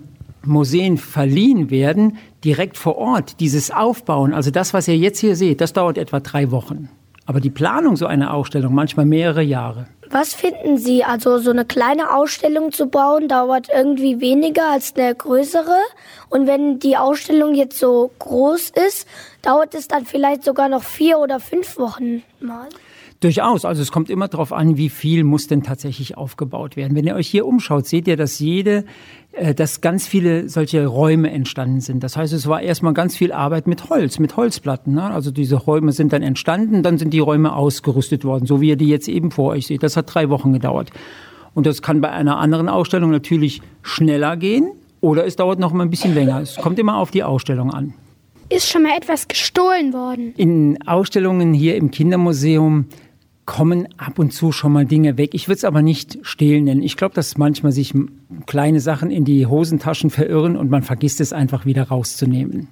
Museen 0.45 0.97
verliehen 0.97 1.69
werden, 1.69 2.17
direkt 2.43 2.77
vor 2.77 2.97
Ort, 2.97 3.39
dieses 3.39 3.71
Aufbauen, 3.71 4.33
also 4.33 4.51
das, 4.51 4.73
was 4.73 4.87
ihr 4.87 4.97
jetzt 4.97 5.19
hier 5.19 5.35
seht, 5.35 5.61
das 5.61 5.73
dauert 5.73 5.97
etwa 5.97 6.19
drei 6.19 6.51
Wochen. 6.51 6.89
Aber 7.25 7.39
die 7.39 7.49
Planung 7.49 7.95
so 7.95 8.05
einer 8.05 8.33
Ausstellung 8.33 8.73
manchmal 8.73 9.05
mehrere 9.05 9.41
Jahre. 9.41 9.87
Was 10.13 10.35
finden 10.35 10.77
Sie? 10.77 11.03
Also 11.03 11.39
so 11.39 11.49
eine 11.49 11.65
kleine 11.65 12.15
Ausstellung 12.15 12.71
zu 12.71 12.85
bauen 12.85 13.27
dauert 13.27 13.69
irgendwie 13.73 14.21
weniger 14.21 14.69
als 14.69 14.93
eine 14.95 15.15
größere. 15.15 15.75
Und 16.29 16.45
wenn 16.45 16.77
die 16.77 16.97
Ausstellung 16.97 17.55
jetzt 17.55 17.79
so 17.79 18.11
groß 18.19 18.73
ist, 18.87 19.07
dauert 19.41 19.73
es 19.73 19.87
dann 19.87 20.05
vielleicht 20.05 20.43
sogar 20.43 20.69
noch 20.69 20.83
vier 20.83 21.17
oder 21.17 21.39
fünf 21.39 21.79
Wochen 21.79 22.21
mal. 22.39 22.67
Durchaus. 23.23 23.63
Also 23.63 23.81
es 23.81 23.93
kommt 23.93 24.09
immer 24.09 24.27
darauf 24.27 24.51
an, 24.51 24.75
wie 24.75 24.89
viel 24.89 25.23
muss 25.23 25.47
denn 25.47 25.63
tatsächlich 25.63 26.17
aufgebaut 26.17 26.75
werden. 26.75 26.93
Wenn 26.93 27.07
ihr 27.07 27.15
euch 27.15 27.29
hier 27.29 27.45
umschaut, 27.45 27.87
seht 27.87 28.05
ihr, 28.05 28.17
dass 28.17 28.39
jede, 28.39 28.83
äh, 29.31 29.55
dass 29.55 29.79
ganz 29.79 30.05
viele 30.05 30.49
solche 30.49 30.85
Räume 30.85 31.31
entstanden 31.31 31.79
sind. 31.79 32.03
Das 32.03 32.17
heißt, 32.17 32.33
es 32.33 32.47
war 32.47 32.61
erstmal 32.61 32.93
ganz 32.93 33.15
viel 33.15 33.31
Arbeit 33.31 33.65
mit 33.65 33.89
Holz, 33.89 34.19
mit 34.19 34.35
Holzplatten. 34.35 34.95
Ne? 34.95 35.05
Also 35.05 35.31
diese 35.31 35.55
Räume 35.55 35.93
sind 35.93 36.11
dann 36.11 36.21
entstanden, 36.21 36.83
dann 36.83 36.97
sind 36.97 37.13
die 37.13 37.19
Räume 37.19 37.55
ausgerüstet 37.55 38.25
worden, 38.25 38.45
so 38.45 38.59
wie 38.59 38.69
ihr 38.69 38.75
die 38.75 38.89
jetzt 38.89 39.07
eben 39.07 39.31
vor 39.31 39.51
euch 39.51 39.67
seht. 39.67 39.83
Das 39.83 39.95
hat 39.95 40.02
drei 40.03 40.29
Wochen 40.29 40.53
gedauert. 40.53 40.91
Und 41.53 41.65
das 41.65 41.81
kann 41.81 42.01
bei 42.01 42.09
einer 42.09 42.37
anderen 42.37 42.69
Ausstellung 42.69 43.11
natürlich 43.11 43.61
schneller 43.81 44.37
gehen 44.37 44.71
oder 45.01 45.25
es 45.25 45.35
dauert 45.35 45.59
noch 45.59 45.73
mal 45.73 45.83
ein 45.83 45.89
bisschen 45.89 46.13
länger. 46.13 46.41
Es 46.41 46.55
kommt 46.55 46.79
immer 46.79 46.97
auf 46.97 47.11
die 47.11 47.23
Ausstellung 47.23 47.71
an. 47.71 47.93
Ist 48.49 48.69
schon 48.69 48.83
mal 48.83 48.95
etwas 48.97 49.27
gestohlen 49.27 49.93
worden? 49.93 50.33
In 50.37 50.81
Ausstellungen 50.87 51.53
hier 51.53 51.75
im 51.75 51.91
Kindermuseum 51.91 52.85
kommen 53.45 53.87
ab 53.97 54.19
und 54.19 54.31
zu 54.31 54.51
schon 54.51 54.71
mal 54.71 54.85
Dinge 54.85 55.17
weg. 55.17 55.33
Ich 55.33 55.47
würde 55.47 55.57
es 55.57 55.65
aber 55.65 55.81
nicht 55.81 56.19
stehlen 56.21 56.65
nennen. 56.65 56.81
Ich 56.81 56.95
glaube, 56.95 57.15
dass 57.15 57.37
manchmal 57.37 57.71
sich 57.71 57.93
kleine 58.45 58.79
Sachen 58.79 59.11
in 59.11 59.25
die 59.25 59.45
Hosentaschen 59.45 60.09
verirren 60.09 60.55
und 60.55 60.69
man 60.69 60.83
vergisst 60.83 61.19
es 61.19 61.33
einfach 61.33 61.65
wieder 61.65 61.83
rauszunehmen. 61.83 62.69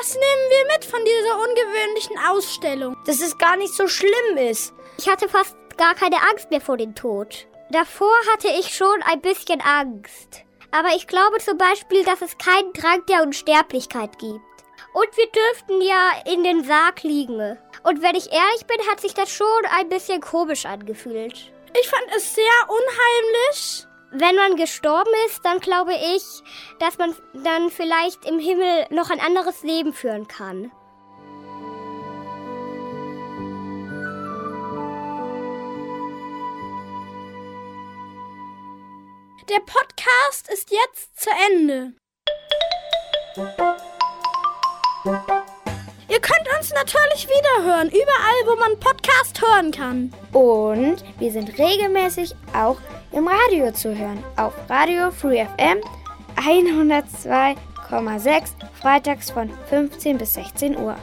Was 0.00 0.14
nehmen 0.14 0.50
wir 0.50 0.72
mit 0.72 0.84
von 0.86 1.00
dieser 1.04 1.38
ungewöhnlichen 1.40 2.16
Ausstellung? 2.30 2.96
Dass 3.04 3.20
es 3.20 3.36
gar 3.36 3.58
nicht 3.58 3.74
so 3.74 3.86
schlimm 3.86 4.38
ist. 4.38 4.72
Ich 4.96 5.06
hatte 5.10 5.28
fast 5.28 5.54
gar 5.76 5.94
keine 5.94 6.16
Angst 6.30 6.50
mehr 6.50 6.62
vor 6.62 6.78
dem 6.78 6.94
Tod. 6.94 7.46
Davor 7.70 8.14
hatte 8.32 8.48
ich 8.48 8.74
schon 8.74 9.02
ein 9.02 9.20
bisschen 9.20 9.60
Angst. 9.60 10.44
Aber 10.70 10.88
ich 10.96 11.06
glaube 11.06 11.38
zum 11.40 11.58
Beispiel, 11.58 12.02
dass 12.02 12.22
es 12.22 12.38
keinen 12.38 12.72
Trank 12.72 13.08
der 13.08 13.22
Unsterblichkeit 13.24 14.18
gibt. 14.18 14.40
Und 14.94 15.16
wir 15.18 15.26
dürften 15.26 15.82
ja 15.82 16.12
in 16.32 16.44
den 16.44 16.64
Sarg 16.64 17.02
liegen. 17.02 17.58
Und 17.82 18.00
wenn 18.00 18.16
ich 18.16 18.32
ehrlich 18.32 18.64
bin, 18.66 18.80
hat 18.90 19.02
sich 19.02 19.12
das 19.12 19.30
schon 19.30 19.66
ein 19.76 19.90
bisschen 19.90 20.22
komisch 20.22 20.64
angefühlt. 20.64 21.52
Ich 21.78 21.88
fand 21.90 22.06
es 22.16 22.34
sehr 22.34 22.44
unheimlich. 22.68 23.86
Wenn 24.12 24.34
man 24.34 24.56
gestorben 24.56 25.10
ist, 25.28 25.44
dann 25.44 25.60
glaube 25.60 25.92
ich, 25.94 26.42
dass 26.80 26.98
man 26.98 27.14
dann 27.32 27.70
vielleicht 27.70 28.24
im 28.24 28.40
Himmel 28.40 28.86
noch 28.90 29.08
ein 29.08 29.20
anderes 29.20 29.62
Leben 29.62 29.92
führen 29.92 30.26
kann. 30.26 30.72
Der 39.48 39.60
Podcast 39.60 40.48
ist 40.52 40.72
jetzt 40.72 41.20
zu 41.20 41.30
Ende. 41.48 41.92
Ihr 46.08 46.20
könnt 46.20 46.48
uns 46.58 46.72
natürlich 46.72 47.28
wiederhören, 47.28 47.88
überall, 47.88 48.46
wo 48.46 48.56
man 48.56 48.78
Podcast 48.80 49.40
hören 49.40 49.70
kann. 49.70 50.12
Und 50.32 51.04
wir 51.20 51.30
sind 51.30 51.56
regelmäßig 51.58 52.34
auch 52.52 52.78
im 53.12 53.28
Radio 53.28 53.70
zu 53.72 53.96
hören. 53.96 54.22
Auf 54.36 54.52
Radio 54.68 55.10
Free 55.10 55.44
FM 55.44 55.78
102,6 56.36 58.42
freitags 58.80 59.30
von 59.30 59.50
15 59.68 60.18
bis 60.18 60.34
16 60.34 60.76
Uhr. 60.76 60.96